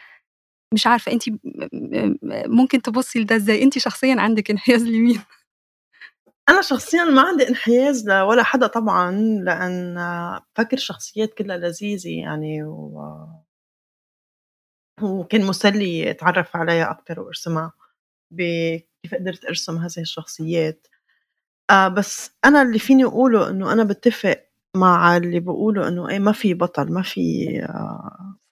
[0.76, 0.88] مش
[1.32, 1.38] م
[1.74, 2.18] م
[2.58, 5.22] ممكن تبُصّي لده إزاي؟ أنتِ شخصيًا عندِك انحياز لمين؟
[6.50, 9.12] أنا شخصيًا ما عندي انحياز لولا حدا طبعًا،
[9.46, 9.96] لأن
[10.58, 13.00] بافكّر الشخصيات كلّها لذيذة يعني و
[15.02, 17.72] وكان مسلي أتعرّف عليها أكتر وأرسمها
[18.32, 18.42] ب
[19.04, 20.88] كيف قدرت أرسم هذه الشخصيات.
[21.71, 24.38] آآ بس أنا اللي فيني أقوله إنه أنا باتّفق
[24.78, 27.45] مع اللي بيقولوا إنه إيه ما في بطل، ما في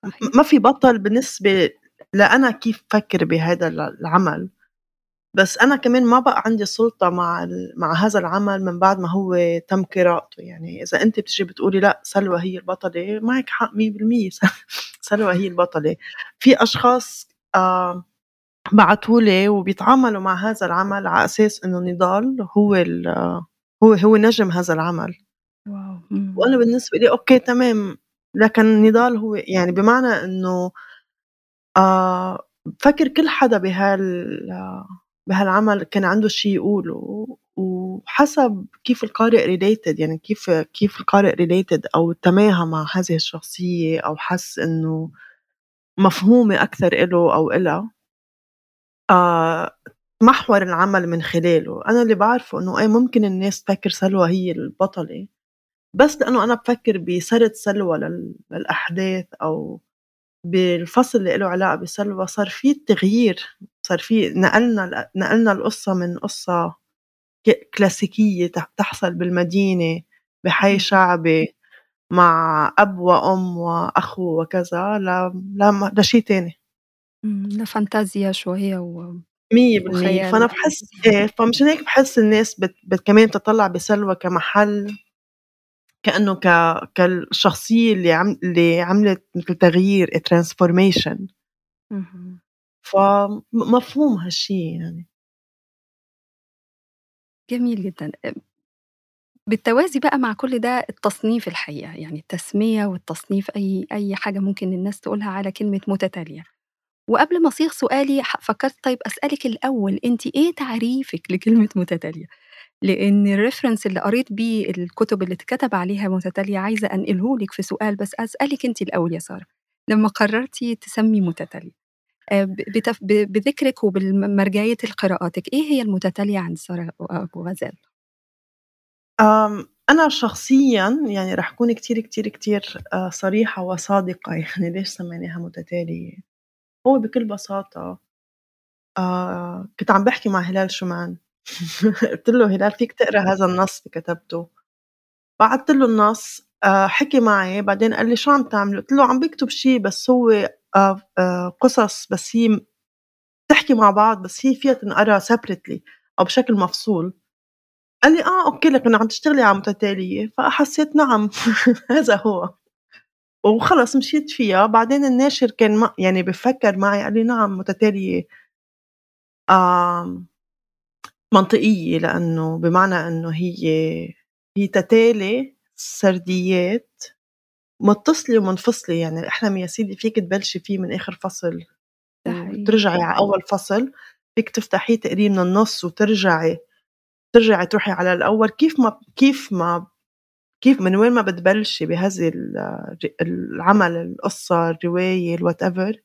[0.06, 0.32] صحيح.
[0.36, 1.70] ما في بطل بالنسبة
[2.14, 4.50] لأنا كيف بافكّر بهيدا ال العمل،
[5.36, 7.48] بس أنا كمان ما بقى عندي سُلطة مع
[7.78, 9.38] مع هذا العمل من بعد ما هو
[9.70, 14.42] تم قراءته، يعني إذا أنتِ بتيجي بتقولي لأ سلوى هي البطلة، معِك حق 100% س
[15.02, 15.98] سلوى هي البطلة.
[16.40, 18.04] في أشخاص آآ
[18.72, 23.08] بعتوا لي وبيتعاملوا مع هذا العمل على أساس إنه نضال هو ال
[23.84, 25.14] هو هو نجم هذا العمل.
[25.68, 25.98] wow!
[26.12, 26.34] إمم.
[26.38, 27.98] وأنا بالنسبة لي okay تمام،
[28.36, 30.72] لكن نضال هو يعني بمعنى إنه
[31.78, 34.30] آآ بافكّر كل حدا بهال
[35.28, 42.12] بهالعمل كان عنده شي يقوله، وحسب كيف القارئ related يعني كيف كيف القارئ related أو
[42.14, 45.12] تماهى مع هذه الشخصية أو حس إنه
[46.00, 47.92] مفهومة أكتر إله أو إلها
[49.12, 49.72] آآ
[50.24, 55.28] محور العمل من خلاله، أنا اللي باعرفه إنه إيه ممكن الناس تفكّر سلوى هي البطلة،
[55.96, 59.82] بس لإنه أنا بافكّر بسرد سلوى لل للأحداث أو
[60.46, 63.40] بالفصل اللي إله علاقة بسلوى صار في تغيير،
[63.88, 66.76] صار في نقلنا نقلنا القصة من قصة
[67.78, 68.48] كلاسيكية
[68.78, 70.02] تحصل بالمدينة
[70.46, 70.80] بحي.
[70.80, 71.56] شعبي
[72.12, 75.06] مع أب وأم وأخو وكذا ل
[75.58, 76.61] لم لشي تاني.
[77.26, 79.14] إمم، لفانتازيا شوية و
[79.54, 84.98] 100% فأنا باحس إيه فمشان هيك باحس الناس بت, بت كمان بتطلّع بسلوى كمحل
[86.04, 86.48] كإنه ك
[86.96, 91.28] كالشخصية اللي عم اللي عملت مثل تغيير transformation
[92.84, 95.08] فمفهوم هالشي يعني.
[97.50, 98.12] جميل جدًا.
[99.48, 105.00] بالتوازي بقى مع كل ده التصنيف الحقيقة، يعني التسمية والتصنيف أي أي حاجة ممكن الناس
[105.00, 106.44] تقولها على كلمة متتالية.
[107.08, 112.26] وقبل ما أصيغ سؤالي فكرت طيب أسألِك الأول أنتِ إيه تعريفِك لكلمة متتالية؟
[112.82, 117.96] لإن الreference اللي قريت بيه الكتب اللي اتكتب عليها متتالية عايزة أنقله لِك في سؤال
[117.96, 119.46] بس أسألِك أنتِ الأول يا سارة،
[119.90, 121.72] لمّا قررتِ تسمي متتالية
[122.32, 127.74] آآ بتف بذكرِك وبالمرجعية لقراءاتِك، إيه هي المتتالية عند سارة أبو غزال؟
[129.90, 136.14] أنا شخصيًا يعني رح أكون كتير، كتير، كتير آه، صريحة وصادقة يعني ليش سميناها متتالية،
[136.88, 138.00] هو بكل بساطة
[138.98, 141.18] آه كنت عم باحكي مع هلال شومان
[142.12, 144.50] قُلت له: "هلال فيك تقرأ هذا النص اللي كتبته؟"
[145.42, 149.20] بعتّ له النص آه حكي معي بعدين قال لي: "شو عم تعملوا؟" قُلت له: "عم
[149.22, 150.32] باكتب شي بس هو
[150.78, 152.62] آه آه قصص بس هي
[153.50, 155.80] بتحكي مع بعض بس هي فيها تنقرا separately
[156.20, 157.14] أو بشكل مفصول."
[158.04, 161.30] قال لي: "آه أوكي لكن عم تشتغلي على متتالية." فحسيت نعم
[161.92, 162.50] هذا هو،
[163.46, 168.24] وخلص مشيت فيها، بعدين الناشر كان م يعني بفكّر معي قال لي: "نعم متتالية."
[171.34, 173.58] منطقية لإنه بمعنى إنه هي
[174.58, 177.04] هي تتالي سرديات
[177.82, 181.60] متصلة ومنفصلة، يعني الأحلم يا سيدي فيك تبلشي فيه من آخر فصل.
[182.28, 183.92] وترجعي على أول فصل،
[184.36, 186.60] فيك تفتحيه تقريه من النُص وترجعي
[187.36, 188.50] ترجعي تروحي على الأول.
[188.50, 189.88] كيف ما كيف ما
[190.62, 192.32] كيف من وين ما بتبلشي بهذه
[193.22, 195.96] العمل القصة الرواية الwhatever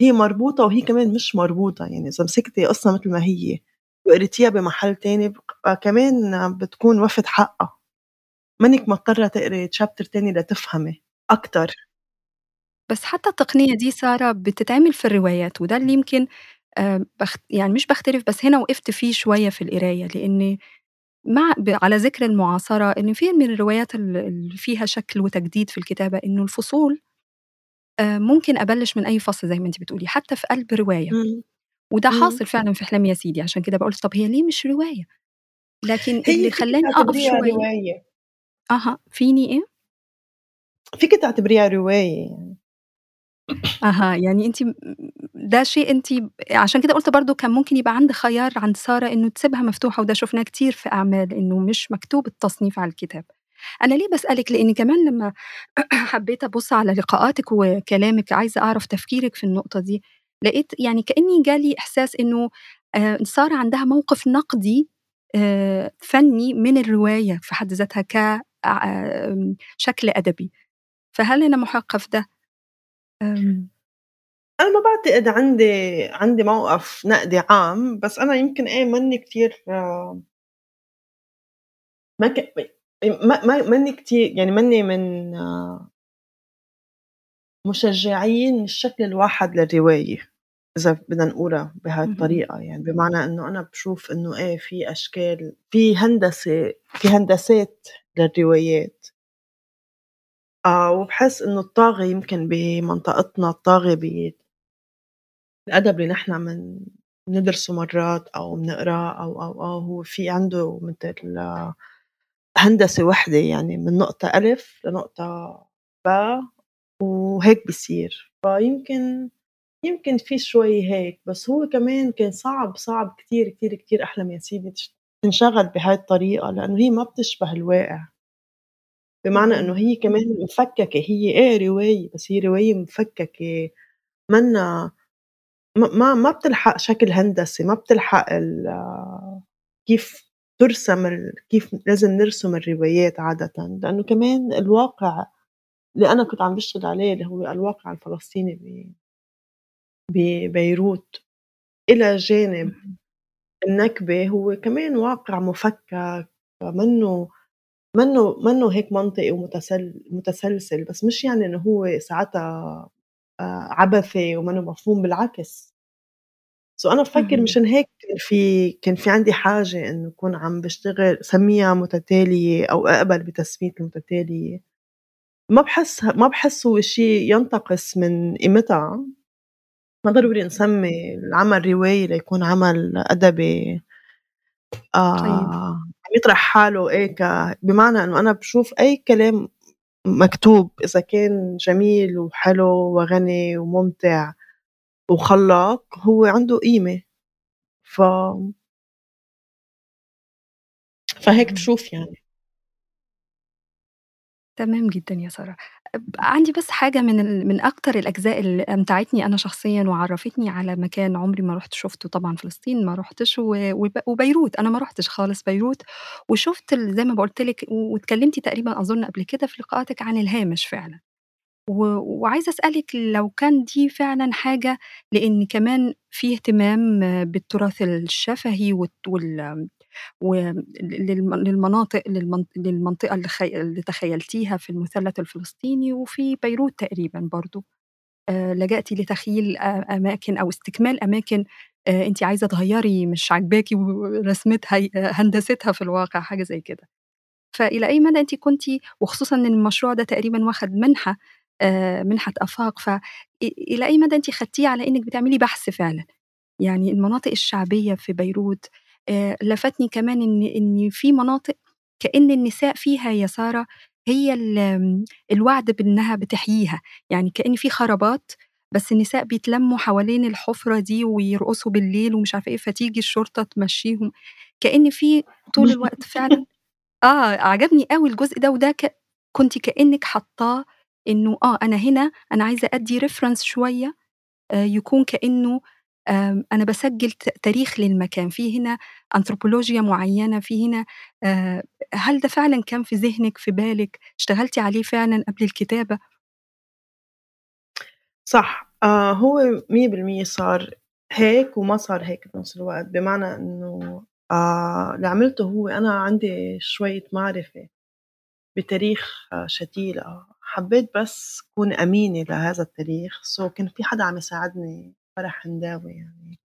[0.00, 1.84] هي مربوطة وهي كمان مش مربوطة.
[1.86, 3.58] يعني إذا مسكتي قصة متل ما هي
[4.06, 5.32] وقريتيها بمحل تاني
[5.82, 7.76] كمان بتكون وفت حقها.
[8.62, 11.72] منك مضطرة تقري تشابتر تاني لتفهمي أكتر.
[12.90, 16.26] بس حتى التقنية دي سارة بتتعمل في الروايات وده اللي يمكن
[17.20, 20.58] بخت يعني مش باختلف بس هنا وقفت فيه شوية في القراية لإن
[21.26, 26.42] مع على ذكر المعاصرة إن في من الروايات اللي فيها شكل وتجديد في الكتابة إنه
[26.42, 27.00] الفصول
[28.00, 31.42] ممكن أبلش من أي فصل زي ما أنتِ بتقولي حتى في قلب رواية إمم.
[31.92, 35.04] وده حاصل فعلًا في أحلام يا سيدي عشان كده باقول طب هي ليه مش رواية؟
[35.84, 38.04] لكن اللي خلاني أقف شوية رواية
[38.70, 39.66] أها فيني إيه؟
[40.98, 42.55] فيكِ تعتبريها رواية يعني
[43.84, 44.56] أها، يعني أنتِ
[45.34, 46.06] ده شيء أنتِ
[46.50, 50.14] عشان كده قُلت برضه كان ممكن يبقى عندِك خيار عند سارة إنه تسيبها مفتوحة وده
[50.14, 53.24] شُفناه كتير في أعمال، إنه مش مكتوب التصنيف على الكتاب.
[53.84, 55.32] أنا ليه باسألِك؟ لإن كمان لمّا
[55.92, 60.02] حبيت أبُص على لقاءاتِك وكلامِك عايزة أعرف تفكيرِك في النقطة دي،
[60.42, 62.50] لقيت يعني كإني جالي إحساس إنه
[62.94, 64.88] آآ سارة عندها موقف نقدي
[65.36, 68.42] آآ فني من الرواية في حد ذاتها ك
[69.78, 70.52] شكل أدبي،
[71.12, 72.26] فهل أنا مُحقّة في ده؟
[73.22, 79.64] أنا ما باعتقد عندي عندي موقف نقدي عام، بس أنا يمكن إيه ماني كتير
[82.18, 82.54] ما ك
[83.04, 85.32] ما ما ماني كتير يعني ماني من
[87.66, 90.18] مشجعين الشكل الواحد للرواية،
[90.78, 95.96] إذا بدنا نقولها بهاي الطريقة يعني، بمعنى إنه أنا باشوف إنه إيه في أشكال في
[95.96, 99.06] هندسة في هندسات للروايات.
[100.66, 104.32] آه، وباحس إنه الطاغي يمكن بمنطقتنا الطاغي ب
[105.68, 106.80] الأدب اللي نحن من
[107.28, 111.38] بندرسه مرات أو بنقراه أو، أو، أو هو في عنده متل
[112.58, 115.58] هندسة وحدة يعني من نقطة ألف لنقطة
[116.06, 116.40] باء
[117.02, 119.30] وهيك بيصير، فيمكن
[119.86, 124.38] يمكن في شوي هيك، بس هو كمان كان صعب، صعب كتير، كتير، كتير أحلم يا
[124.40, 124.74] سيدي
[125.24, 128.08] تنشغل بهاي الطريقة لإنه هي ما بتشبه الواقع.
[129.26, 133.70] بمعنى إنه هي كمان مفككة هي إيه رواية؟ بس هي رواية مفككة.
[134.32, 134.92] مَنّا
[135.78, 138.26] ما ما بتلحق شكل هندسي، ما بتلحق
[139.88, 140.24] كيف
[140.60, 145.26] تُرسم ال كيف لازم نرسم الروايات عادةً، لإنه كمان الواقع
[145.96, 148.92] اللي أنا كنت عم باشتغل عليه اللي هو الواقع الفلسطيني ب
[150.10, 151.16] ببيروت
[151.90, 152.74] إلى جانب
[153.68, 156.28] النكبة هو كمان واقع مفكّك.
[156.62, 157.28] منّه
[157.96, 162.88] منّه منّه هيك منطقي ومتسل متسلسل، بس مش يعني إنه هو ساعتها
[163.70, 165.74] عبثي ومنّه مفهوم بالعكس.
[166.76, 171.18] سو أنا بفكّر مشان هيك كان في كان في عندي حاجة إنه أكون عم باشتغل
[171.20, 174.60] سميها متتالية أو أقبل بتسمية المتتالية.
[175.50, 179.06] ما باحس ما باحس هو شي ينتقص من قيمتها،
[180.04, 182.92] ما ضروري نسمّي العمل رواية ليكون عمل
[185.18, 185.52] طيب.
[185.52, 185.85] آه
[186.16, 187.22] يطرح حاله إيه ك
[187.62, 189.48] بمعنى إنه أنا باشوف أي كلام
[190.06, 194.32] مكتوب إذا كان جميل وحلو وغني وممتع
[195.10, 197.02] وخلّاق هو عنده قيمة،
[197.84, 198.02] ف
[201.22, 202.16] فهيك باشوف يعني.
[204.56, 205.56] تمام جدًا يا سارة.
[206.18, 211.42] عندي بس حاجة من من أكتر الأجزاء اللي أمتعتني أنا شخصيًا وعرّفتني على مكان عمري
[211.42, 213.40] ما رُحت شُفته طبعًا فلسطين ما رُحتش
[214.06, 215.82] وبيروت، أنا ما رُحتش خالص بيروت،
[216.28, 221.00] وشُفت زي ما قُلت لِك واتكلمتِ تقريبًا أظن قبل كده في لقاءاتِك عن الهامش فعلًا.
[221.70, 224.78] وعايزة أسألِك لو كان دي فعلًا حاجة
[225.12, 228.72] لإن كمان في اهتمام بالتراث الشفهي
[229.08, 229.68] وال
[230.20, 237.28] ول للم للمناطق للمن للمنطقة اللي خي اللي تخيّلتيها في المثلث الفلسطيني وفي بيروت تقريبًا
[237.32, 237.64] برضه،
[238.30, 241.44] آآ لجأتِ لتخييل أ أماكن أو استكمال أماكن
[241.88, 246.88] آآ أنتِ عايزة تغيّري مش عاجباكِ ورسمتها هندستها في الواقع حاجة زي كده.
[247.56, 248.62] فإلى أي مدى أنتِ كنتِ
[249.00, 251.18] وخصوصًا إن المشروع ده تقريبًا واخد منحة
[251.62, 253.00] آآ منحة آفاق، ف إ
[253.44, 256.04] إلى أي مدى أنتِ خدتيه على إنِّك بتعملي بحث فعلًا؟
[256.60, 258.66] يعني المناطق الشعبية في بيروت
[259.42, 261.54] لفتني كمان إن إن في مناطق
[262.00, 263.66] كأن النساء فيها يا سارة
[264.08, 264.34] هي
[265.32, 268.32] الوعد بإنها بتحييها، يعني كأن في خرابات
[268.74, 274.12] بس النساء بيتلمّوا حوالين الحُفرة دي ويرقصوا بالليل ومش عارفة إيه، فتيجي الشرطة تمشّيهم،
[274.60, 275.22] كأن في
[275.54, 276.46] طول الوقت فعلًا
[277.04, 277.06] آه،
[277.42, 278.96] عجبني أوي الجزء ده، وده ك
[279.32, 280.64] كنتِ كأنِّك حاطاه
[281.08, 283.94] إنه آه، أنا هنا أنا عايزة أدّي reference شوية
[284.52, 285.60] آآ يكون آمم
[286.52, 288.78] أنا باسجّل ت تاريخ للمكان، في هنا
[289.16, 290.84] أنثروبولوجيا معيّنة، في هنا
[291.24, 291.62] آآ
[291.94, 295.98] هل ده فعلًا كان في ذهنِك، في بالِك، اشتغلتِ عليه فعلًا قبل الكتابة؟
[298.24, 299.38] صح، آه هو
[299.70, 300.70] 100% صار
[301.12, 307.04] هيك وما صار هيك بنفس الوقت، بمعنى إنه آه اللي عملته هو أنا عندي شوية
[307.12, 307.68] معرفة
[308.56, 314.94] بتاريخ آه، شتيلة، حبيت بس كون أمينة لهذا التاريخ، so كان في حدا عم يساعدني
[315.16, 316.38] فرح هنداوي يعني،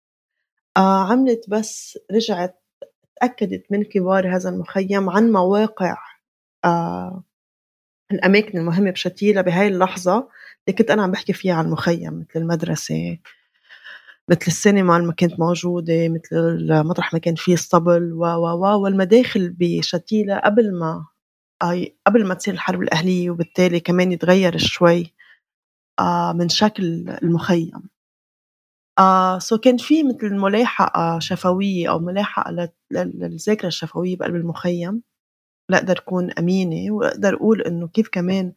[0.78, 2.62] آه عملت بس رجعت
[3.18, 5.98] اتأكدت من كبار هذا المخيم عن مواقع
[6.66, 7.24] آه
[8.14, 10.30] الأماكن المهمة بشتيلة بهاي اللحظة
[10.68, 13.20] اللي كنت أنا عم باحكي فيها عن المخيم، مثل المدرسة،
[14.30, 18.48] مثل السينما اللي ما كانت موجودة، مثل ال مطرح ما كان في اسطبل و، و،
[18.66, 21.06] و، والمداخل بشتيلة قبل ما
[21.64, 25.14] آي قبل ما تصير الحرب الأهلية وبالتالي كمان يتغيّر شوي
[26.02, 26.86] آآ من شكل
[27.24, 27.91] المخيم.
[29.02, 35.04] آآ so كان في مثل ملاحقة شفوية أو ملاحقة لل لل للذاكرة الشفوية بقلب المخيم،
[35.72, 38.54] لأقدر كون أمينة وأقدر أقول إنه كيف كمان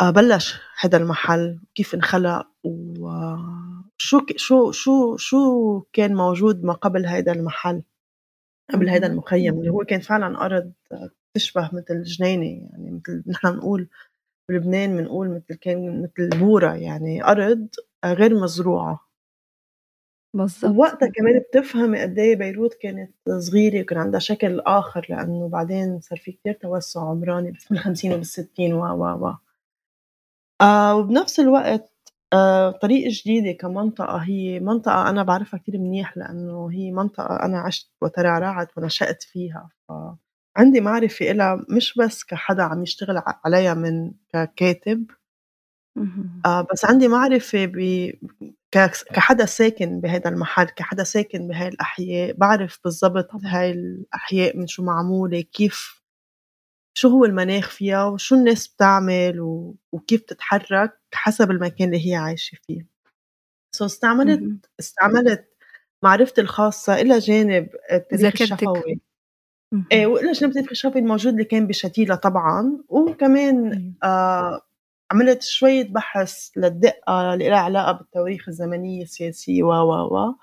[0.00, 7.06] آآ بلّش هيدا المحل، كيف انخلق وشو ك شو شو شو كان موجود ما قبل
[7.06, 7.82] هيدا المحل،
[8.74, 9.04] قبل اهم.
[9.04, 10.72] المخيم اللي هو كان فعلًا أرض
[11.36, 13.88] تشبه متل جنينة يعني متل نحن بنقول
[14.50, 17.68] بلبنان بنقول متل كان متل بورة يعني أرض
[18.06, 19.00] غير مزروعة.
[20.34, 20.70] بالضبط.
[20.76, 26.18] ووقتها كمان بتفهمي قد إيه بيروت كانت صغيرة وكان عندها شكل آخر لإنه بعدين صار
[26.18, 29.34] في كتير توسُّع عمراني بس بال50 وبال60 و، و، و.
[30.60, 31.90] آآ وبنفس الوقت
[32.32, 37.90] آآ طريق جديدة كمنطقة هي منطقة أنا باعرفها كتير منيح لإنه هي منطقة أنا عِشت
[38.02, 45.06] وترعرعت ونشأت فيها، فعندي معرفة إلها مش بس كحدا عم يشتغل عليها من ككاتب،.
[46.46, 47.66] آآ بس عندي معرفة
[49.12, 53.28] كحدا ساكن بهيدا المحل، كحدا ساكن بهاي الأحياء، باعرف بالضبط.
[53.44, 56.02] هاي الأحياء من شو معمولة، كيف
[56.98, 62.58] شو هو المناخ فيها وشو الناس بتعمل و وكيف بتتحرّك حسب المكان اللي هي عايشة
[62.66, 62.86] فيه.
[63.76, 64.66] so استعملت.
[64.80, 65.48] استعملت
[66.04, 68.42] معرفتي الخاصة إلى جانب التاريخ.
[68.42, 69.00] الشفوي
[69.74, 69.86] اهم.
[70.12, 73.72] وإلى جانب التاريخ الشفوي الموجود اللي كان بشتيلة طبعًا، وكمان
[74.04, 74.62] أيوه.
[75.12, 80.34] عملت شوية بحث للدقة اللي إلها علاقة بالتواريخ الزمنية السياسية و، و، و.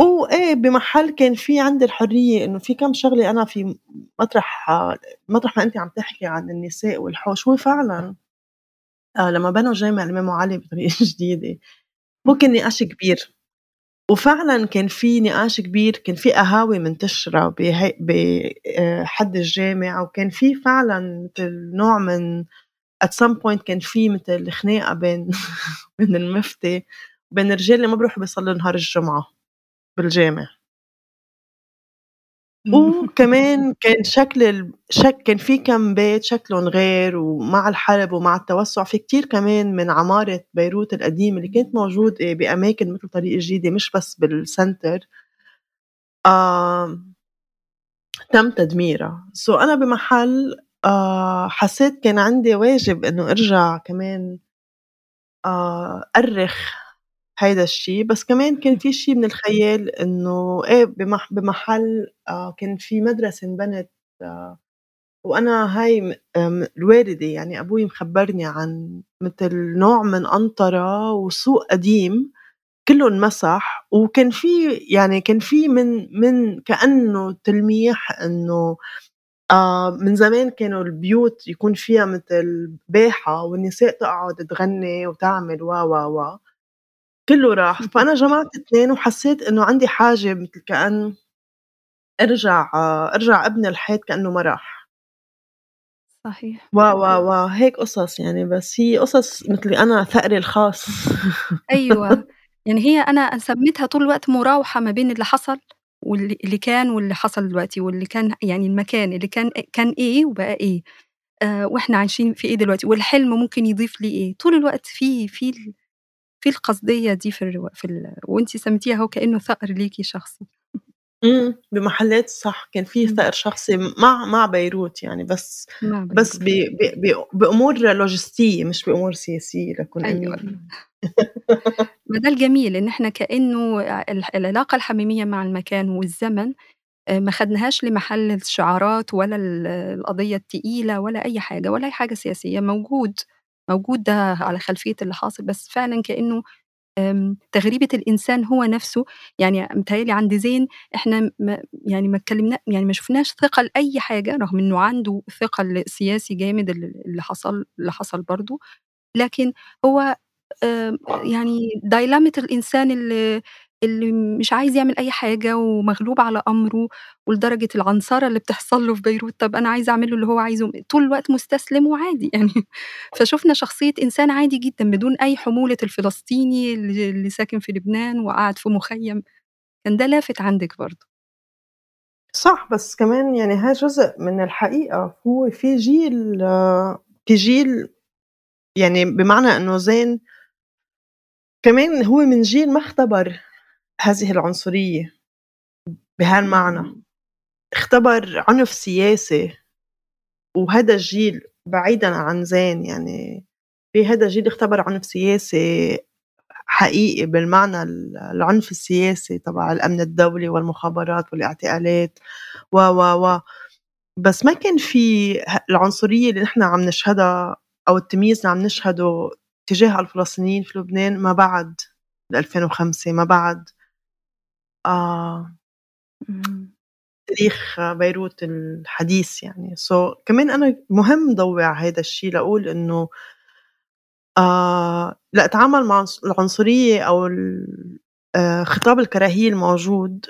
[0.00, 3.78] وإيه بمحل كان في عندي الحرية إنه في كام شغلة أنا في
[4.20, 4.70] مطرح
[5.28, 8.16] مطرح ما أنتِ عم تحكي عن النساء والحوش، هو فعلًا
[9.18, 11.58] آآ لمّا بنوا جامع الإمام علي بطريقة جديدة،
[12.28, 12.52] هو كان.
[12.54, 13.34] نقاش كبير،
[14.10, 18.10] وفعلًا كان في نقاش كبير، كان في قهاوي منتشرة بهي ب
[18.78, 22.44] آآ حد الجامع، وكان في فعلًا متل نوع من
[23.04, 25.30] at some point كان في متل خناقة بين
[25.98, 26.86] بين المفتي
[27.32, 29.26] وبين الرجال اللي ما بيروحوا بيصلّوا نهار الجمعة
[29.98, 30.48] بالجامع.
[32.74, 38.84] وكمان كان شكل ال شك كان في كم بيت شكلُن غير ومع الحرب ومع التوسُّع.
[38.84, 43.90] في كتير كمان من عمارة بيروت القديمة اللي كانت موجودة بأماكن متل طريق الجديدة مش
[43.90, 45.00] بس بالcenter
[46.26, 47.14] آمم
[48.32, 54.38] تم تدميرها، سو أنا بمحل آآ حسّيت كان عندي واجب إنه أرجع كمان
[55.46, 56.56] آآ أرّخ
[57.38, 62.76] هيدا الشي، بس كمان كان في شي من الخيال إنه إيه بمح بمحل آآ كان
[62.76, 63.90] في مدرسة انبنت
[64.22, 64.58] آه،
[65.24, 66.00] وأنا هاي
[66.36, 72.32] م الوالدة يعني أبوي مخبّرني عن متل نوع من قنطرة وسوق قديم
[72.88, 74.48] كلّه انمسح، وكان في
[74.90, 78.76] يعني كان في من من كأنه تلميح إنه
[79.50, 86.20] آه من زمان كانوا البيوت يكون فيها متل باحة والنساء تقعد تغني وتعمل و، و،
[86.20, 86.38] و،
[87.28, 91.14] كلّه راح، فأنا جمعت اثنين وحسّيت إنه عندي حاجة متل كأن
[92.20, 94.88] أرجع آه أرجع أبني الحيط كأنه ما راح.
[96.24, 96.68] صحيح.
[96.72, 100.86] و، و، و، هيك قصص يعني بس هي قصص متلي أنا ثأري الخاص.
[101.70, 102.24] أيوه.
[102.66, 105.58] يعني هي أنا سميتها طول الوقت مراوحة ما بين اللي حصل
[106.02, 110.54] واللي اللي كان واللي حصل دلوقتي، واللي كان يعني المكان اللي كان كان إيه وبقى
[110.54, 110.82] إيه،
[111.42, 115.74] آآ وإحنا عايشين في إيه دلوقتي، والحلم ممكن يضيف لي إيه، طول الوقت في في
[116.42, 120.46] في القصدية دي في الروا في ال وأنتِ سميتيها أهو كإنه ثأر ليكِ شخصي.
[121.24, 123.14] إمم، بمحلات صح، كان في إمم.
[123.16, 126.70] ثأر شخصي مع مع بيروت يعني بس مع بس بيروت.
[126.72, 130.36] ب ب ب بأمور لوجستية مش بأمور سياسية لأكون أيوه،.
[132.06, 136.54] ما ده الجميل إن إحنا كإنه ال العلاقة الحميمية مع المكان والزمن
[137.08, 142.14] آآ ما خدناهاش لمحل الشعارات ولا ال القضية التقيلة ولا أي حاجة، ولا أي حاجة
[142.14, 143.14] سياسية، موجود،
[143.70, 146.44] موجود ده على خلفية اللي حاصل، بس فعلًا كإنه
[146.98, 149.04] آمم تغريبة الإنسان هو نَفْسه،
[149.40, 154.00] يعني متهيأ لي عند زين إحنا ما يعني ما اتكلمنا يعني ما شُفناش ثقة لأي
[154.00, 158.60] حاجة، رغم إنه عنده ثقة سياسي جامد ال اللي حصل اللي حصل برضه،
[159.16, 159.52] لكن
[159.86, 160.16] هو
[160.64, 163.42] آآ يعني دايلَمة الإنسان اللي
[163.84, 166.88] اللي مش عايز يعمل أي حاجة ومغلوب على أمره،
[167.26, 170.72] ولدرجة العنصرة اللي بتحصل له في بيروت، طَب أنا عايز أعمل له اللي هو عايزه،
[170.88, 172.52] طول الوقت مستسلم وعادي يعني.
[173.16, 178.68] فشُفنا شخصية إنسان عادي جدًا بدون أي حمولة الفلسطيني اللي ساكن في لبنان وقاعد في
[178.68, 179.22] مخيم،
[179.86, 181.06] كان ده لافت عندِك برضه.
[182.34, 186.38] صح، بس كمان يعني هذا جزء من الحقيقة، هو في جيل
[187.26, 187.88] في جيل
[188.76, 190.20] يعني بمعنى إنه زين
[191.62, 193.40] كمان هو من جيل ما اختبر
[194.00, 195.14] هذه العنصرية
[196.18, 197.02] بهالمعنى،.
[197.74, 199.56] اختبر عنف سياسي،
[200.56, 203.44] وهذا الجيل بعيدًا عن زين يعني.
[203.92, 205.98] في هذا الجيل اختبر عنف سياسي
[206.66, 212.18] حقيقي بالمعنى ال العنف السياسي تبع الأمن الدولي والمخابرات والاعتقالات
[212.72, 213.40] و، و، و،
[214.18, 217.56] بس ما كان في ه العنصرية اللي نحن عم نشهدها
[217.88, 219.30] أو التمييز اللي عم نشهده
[219.68, 221.74] تجاه الفلسطينيين في لبنان ما بعد
[222.36, 223.68] ال2005 ما بعد
[224.88, 225.52] آه.
[226.30, 226.72] إمم.
[227.28, 233.08] تاريخ بيروت الحديث يعني، so كمان أنا مهم ضوّي على هيدا الشي لأقول إنه
[234.38, 237.66] آآ لأتعامل مع العنص العنصرية أو ال
[238.36, 240.26] آآ خطاب الكراهية الموجود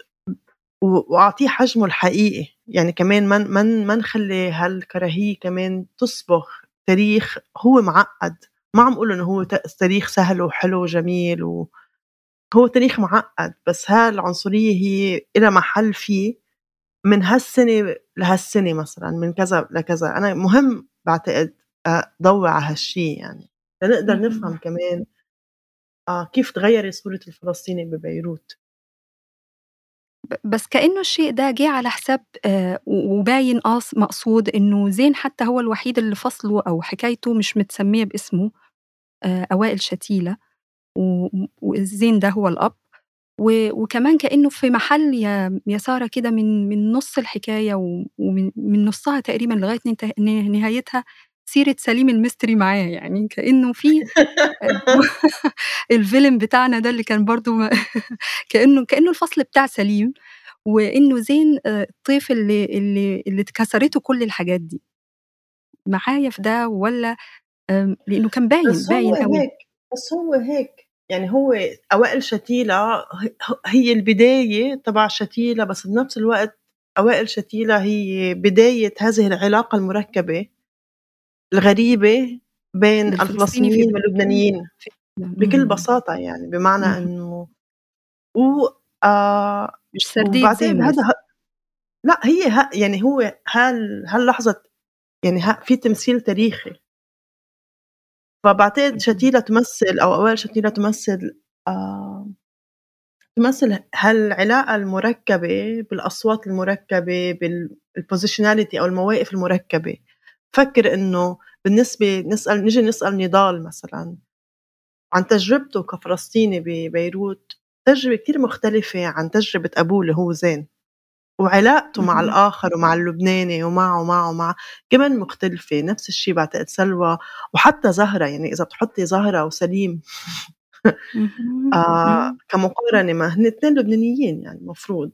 [0.85, 6.47] و وأعطيه حجمه الحقيقي، يعني كمان ما ن ما نخلّي هالكراهية كمان تصبغ
[6.89, 8.37] تاريخ هو معقّد،
[8.77, 9.45] ما عم قول إنه هو
[9.81, 11.71] تاريخ سهل وحلو وجميل و
[12.57, 16.35] هو تاريخ معقّد، بس هالعنصرية هي إلها محل فيه
[17.07, 21.55] من هالسنة لهالسنة مثلًا، من كذا لكذا، أنا مهم باعتقد
[21.87, 23.51] أ ضوّي على هالشي يعني،
[23.85, 24.57] لنقدر نفهم.
[24.59, 25.05] كمان
[26.09, 28.57] آه كيف تغيّرت صورة الفلسطيني ببيروت.
[30.45, 32.25] بس كإنه الشيء ده جِه على حساب
[32.87, 38.05] و وباين قاص مقصود إنه زين حتى هو الوحيد اللي فصله أو حكايته مش متسمية
[38.05, 38.51] باسمه
[39.27, 40.37] أوائل شتيلة
[40.99, 41.29] و
[41.63, 42.75] وزين ده هو الأب،
[43.73, 45.15] وكمان كإنه في محل
[45.69, 47.75] يا سارة كده من من نُص الحكاية
[48.19, 49.81] ومن من نُصّها تقريبًا لغاية
[50.51, 51.05] نهايتها
[51.47, 53.89] سيرة سليم المصري معاه، يعني كإنه في
[54.63, 54.83] آآ
[55.93, 57.71] الفيلن بتاعنا ده اللي كان برضه م
[58.51, 60.15] كإنه كإنه الفصل بتاع سليم،
[60.67, 64.83] وإنه زين آآ الطيف اللي اللي اللي اتكسرته كل الحاجات دي.
[65.89, 67.17] معايا في ده والّا
[67.71, 69.17] آمم لإنه كان باين، باين.
[69.37, 69.51] هيك
[69.93, 71.53] بس هو هيك، يعني هو
[71.93, 73.03] أوائل شتيلة ه
[73.43, 76.59] ه هي البداية تبع شتيلة، بس بنفس الوقت
[76.99, 80.47] أوائل شتيلة هي بداية هذه العلاقة المركبة
[81.55, 82.41] الغريبة
[82.75, 84.69] بين الفلسطينيين لبنان واللبنانيين
[85.19, 87.03] بكل إمم، بساطة يعني، بمعنى اهم.
[87.03, 87.49] إنه
[88.37, 88.69] و
[89.05, 91.03] آآ مش سردية وبعتقد زين هذا.
[91.03, 91.13] ه
[92.05, 93.21] لأ هي ه يعني هو
[93.53, 94.63] هال هاللحظة
[95.25, 96.73] يعني ه في تمثيل تاريخي.
[98.45, 101.37] فبعتقد شتيلة تمثّل أو أوائل شتيلة تمثّل
[101.69, 102.33] آآ
[103.37, 109.97] تمثّل هالعلاقة المركّبة بالأصوات المركّبة بال الpositionality أو المواقف المركّبة،
[110.55, 114.17] بفكّر إنه بالنسبة نسأل نيجي نسأل نضال مثلًا
[115.15, 117.53] عن تجربته كفلسطيني ببيروت،
[117.87, 120.69] تجربة كتير مختلفة عن تجربة أبوه اللي هو زين،
[121.39, 124.55] وعلاقته مع الآخر ومع اللبناني ومع، ومع، ومع
[124.91, 127.19] كمان مختلفة، نفس الشي بعتقد سلوى
[127.55, 130.01] وحتى زهرة يعني إذا بتحطّي زهرة وسليم
[131.75, 135.13] آآ كمقارنة ما هن اتنين لبنانيين يعني المفروض.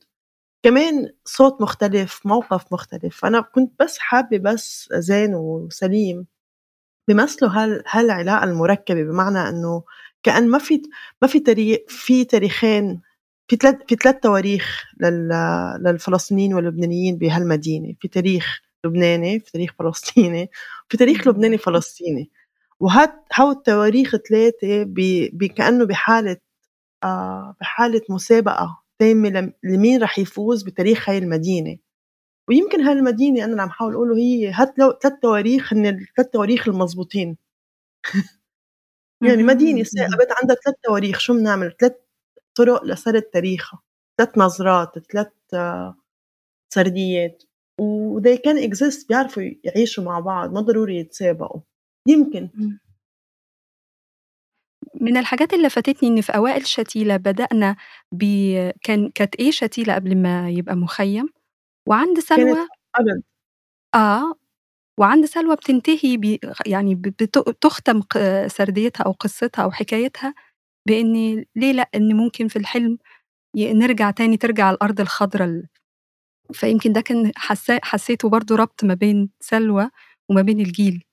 [0.65, 6.27] كمان صوت مختلف، موقف مختلف، فأنا كنت بس حابة بس زين وسليم
[7.09, 9.83] بيمثلوا هال هالعلاقة المركبة بمعنى إنه
[10.23, 10.83] كأن ما في
[11.23, 13.03] ما في تاري في تاريخين
[13.49, 15.29] في ثلاث في ثلاث تواريخ لل
[15.81, 20.51] للفلسطينيين واللبنانيين بهالمدينة، في تاريخ لبناني، في تاريخ فلسطيني،
[20.89, 22.31] في تاريخ لبناني فلسطيني،
[22.81, 24.83] وهاد هول التواريخ الثلاثة
[25.33, 26.37] ب كأنه بحالة
[27.05, 31.79] آه بحالة مسابقة تامة لمين رح يفوز بتاريخ هاي المدينة.
[32.51, 36.29] ويمكن هاي المدينة أنا اللي عم حاول أقوله هي هات لو ثلاث تواريخ هن الثلاث
[36.33, 37.39] تواريخ المضبوطين.
[39.29, 41.93] يعني مدينة ثاقبت عندها ثلاث تواريخ شو بنعمل؟ ثلاث
[42.57, 43.81] طرق لسرد تاريخها.
[44.19, 45.33] ثلاث نظرات ثلاث
[46.75, 47.43] سرديات.
[47.81, 51.61] و they can exist بيعرفوا يعيشوا مع بعض ما ضروري يتسابقوا.
[52.09, 52.49] يمكن.
[55.01, 57.77] من الحاجات اللي فاتتني إن في أوائل شتيلة بدأنا
[58.13, 58.25] ب
[58.83, 61.29] كان كانت إيه شتيلة قبل ما يبقى مخيم؟
[61.89, 63.23] وعند سلوى قبل.
[63.95, 64.35] آه،
[65.01, 68.01] وعند سلوى بتنتهي ب يعني بت بتختم
[68.47, 70.35] سرديتها أو قصتها أو حكايتها
[70.87, 72.99] بإن ليه لأ، إن ممكن في الحلم
[73.59, 75.69] نرجع تاني ترجع الأرض الخضرا ال
[76.55, 79.91] فيمكن ده كان حسا حسيته برضه ربط ما بين سلوى
[80.31, 81.05] وما بين الجيل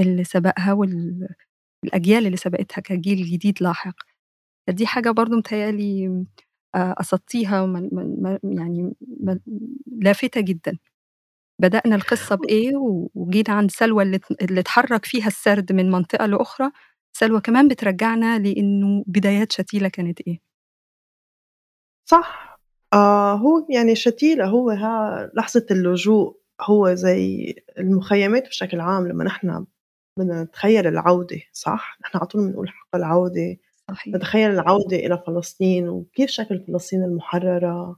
[0.00, 1.28] اللي سبقها وال
[1.84, 3.94] الأجيال اللي سبقتها كجيل جديد لاحق،
[4.68, 6.24] فدي حاجة برضه متهيأ لي
[6.76, 8.94] آآ قصدتيها م م يعني
[10.02, 10.78] لافتة جدًا.
[11.62, 12.72] بدأنا القصة بإيه
[13.16, 16.70] وجينا عند سلوى اللي اللي اتحرك فيها السرد من منطقة لأخرى،
[17.20, 20.40] سلوى كمان بترجّعنا لإنه بدايات شتيلة كانت إيه.
[22.06, 22.58] صح،
[22.92, 29.66] آه هو يعني شتيلة هو ها لحظة اللجوء، هو زي المخيمات بشكل عام لمّا نحن
[30.18, 33.56] بدنا نتخيّل العودة صح؟ نحن على طول بنقول حق العودة،
[33.90, 34.14] صحيح.
[34.14, 37.96] نتخيّل العودة إلى فلسطين وكيف شكل فلسطين المحررة،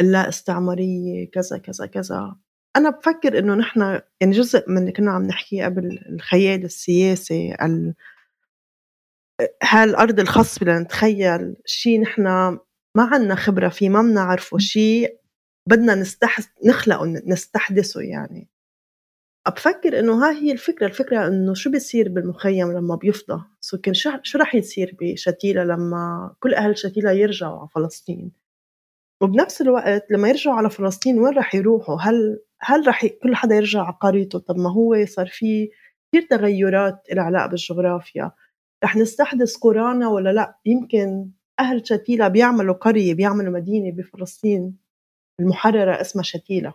[0.00, 2.36] اللا استعمارية، كذا، كذا، كذا.
[2.76, 3.80] أنا بفكّر إنه نحن
[4.20, 7.54] يعني جزء من اللي كنّا عم نحكيه قبل الخيال السياسي
[9.40, 12.22] ال هالأرض الخصبة لنتخيّل شي نحن
[12.96, 15.06] ما عنا خبرة فيه، ما بنعرفه، شي
[15.68, 18.48] بدنا نستح نخلقه نستحدثه يعني.
[19.48, 24.38] بفكّر إنه هاي هي الفكرة، الفكرة إنه شو بيصير بالمخيم لمّا بيفضى، سو كان شو
[24.38, 28.32] رح يصير بشتيلة لمّا كل أهل شتيلة يرجعوا على فلسطين،
[29.22, 33.56] وبنفس الوقت لمّا يرجعوا على فلسطين وين رح يروحوا؟ هل هل رح ي كل حدا
[33.56, 35.70] يرجع على قريته؟ طب ما هو صار في
[36.12, 38.32] كتير تغيُّرات إلها علاقة بالجغرافيا،
[38.84, 44.76] رح نستحدث قرانا والّا لأ؟ يمكن أهل شتيلة بيعملوا قرية، بيعملوا مدينة بفلسطين
[45.40, 46.74] المحررة اسمها شتيلة.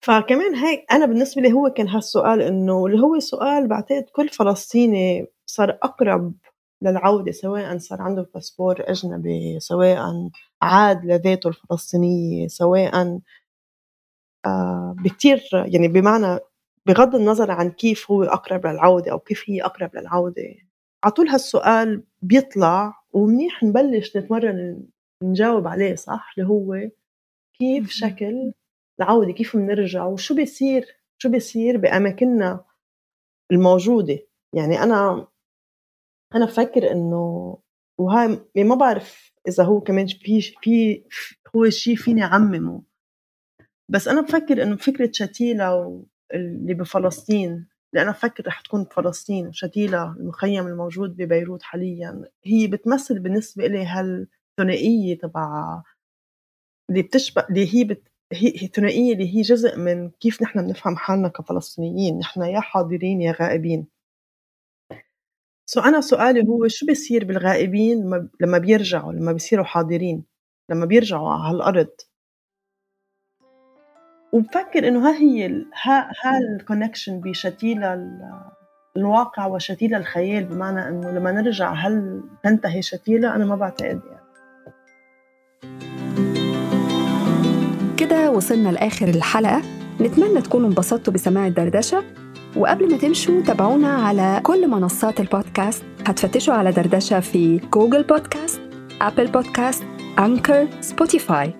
[0.00, 5.26] فكمان هيك أنا بالنسبة لي هو كان هالسؤال إنه اللي هو سؤال بعتقد كل فلسطيني
[5.46, 6.34] صار أقرب
[6.82, 10.30] للعودة سواء صار عنده باسبور أجنبي، سواء
[10.62, 13.20] عاد لذاته الفلسطينية، سواء
[14.46, 16.38] آه بكتير يعني بمعنى
[16.86, 20.42] بغض النظر عن كيف هو أقرب للعودة أو كيف هي أقرب للعودة.
[21.04, 24.86] على طول هالسؤال بيطلع ومنيح نبلش نتمرن
[25.22, 26.90] نجاوب عليه صح؟ اللي هو
[27.58, 28.52] كيف شكل
[29.00, 30.86] العودة؟ كيف بنرجع وشو بيصير؟
[31.18, 32.64] شو بيصير بأماكننا
[33.52, 34.18] الموجودة؟
[34.54, 35.28] يعني أنا
[36.34, 37.58] أنا بفكر إنه
[37.98, 41.04] وهاي يعني ما بعرف إذا هو كمان في في
[41.56, 42.82] هو شيء فيني أعممه.
[43.88, 46.04] بس أنا بفكر إنه فكرة شتيلة
[46.34, 47.66] اللي بفلسطين
[47.96, 52.24] أنا بفكر رح تكون بفلسطين وشتيلة المخيم الموجود ببيروت حاليا.
[52.44, 55.82] هي بتمثل بالنسبة إلي هالثنائية تبع
[56.90, 61.28] اللي بتشبه اللي هي بت هي الثنائية اللي هي جزء من كيف نحن بنفهم حالنا
[61.28, 62.18] كفلسطينيين.
[62.18, 63.86] نحن يا حاضرين يا غائبين.
[65.66, 70.24] so أنا سؤالي هو شو بيصير بالغائبين لما بيرجعوا لما بيصيروا حاضرين
[70.70, 71.88] لما بيرجعوا على هالأرض؟
[74.36, 75.46] وبفكر إنه ها هي
[75.82, 78.08] ها ها ال connection بشتيلة
[78.96, 84.26] الواقع وشتيلة الخيال؟ بمعنى إنه لما نرجع هل تنتهي شتيلة؟ أنا ما بعتقد يعني.
[87.90, 89.62] وبكده وصلنا لآخر الحلقة.
[90.00, 92.04] نتمنى تكونوا انبسطتوا بسماع الدردشة.
[92.56, 95.84] وقبل ما تمشوا تابعونا على كل منصات البودكاست.
[96.06, 98.60] هتفتشوا على دردشة في Google Podcast
[99.00, 99.84] Apple Podcast
[100.18, 101.54] Anchor Spotify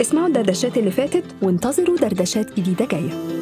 [0.00, 3.41] اسمعوا الدردشات اللي فاتت وانتظروا دردشات جديدة جاية.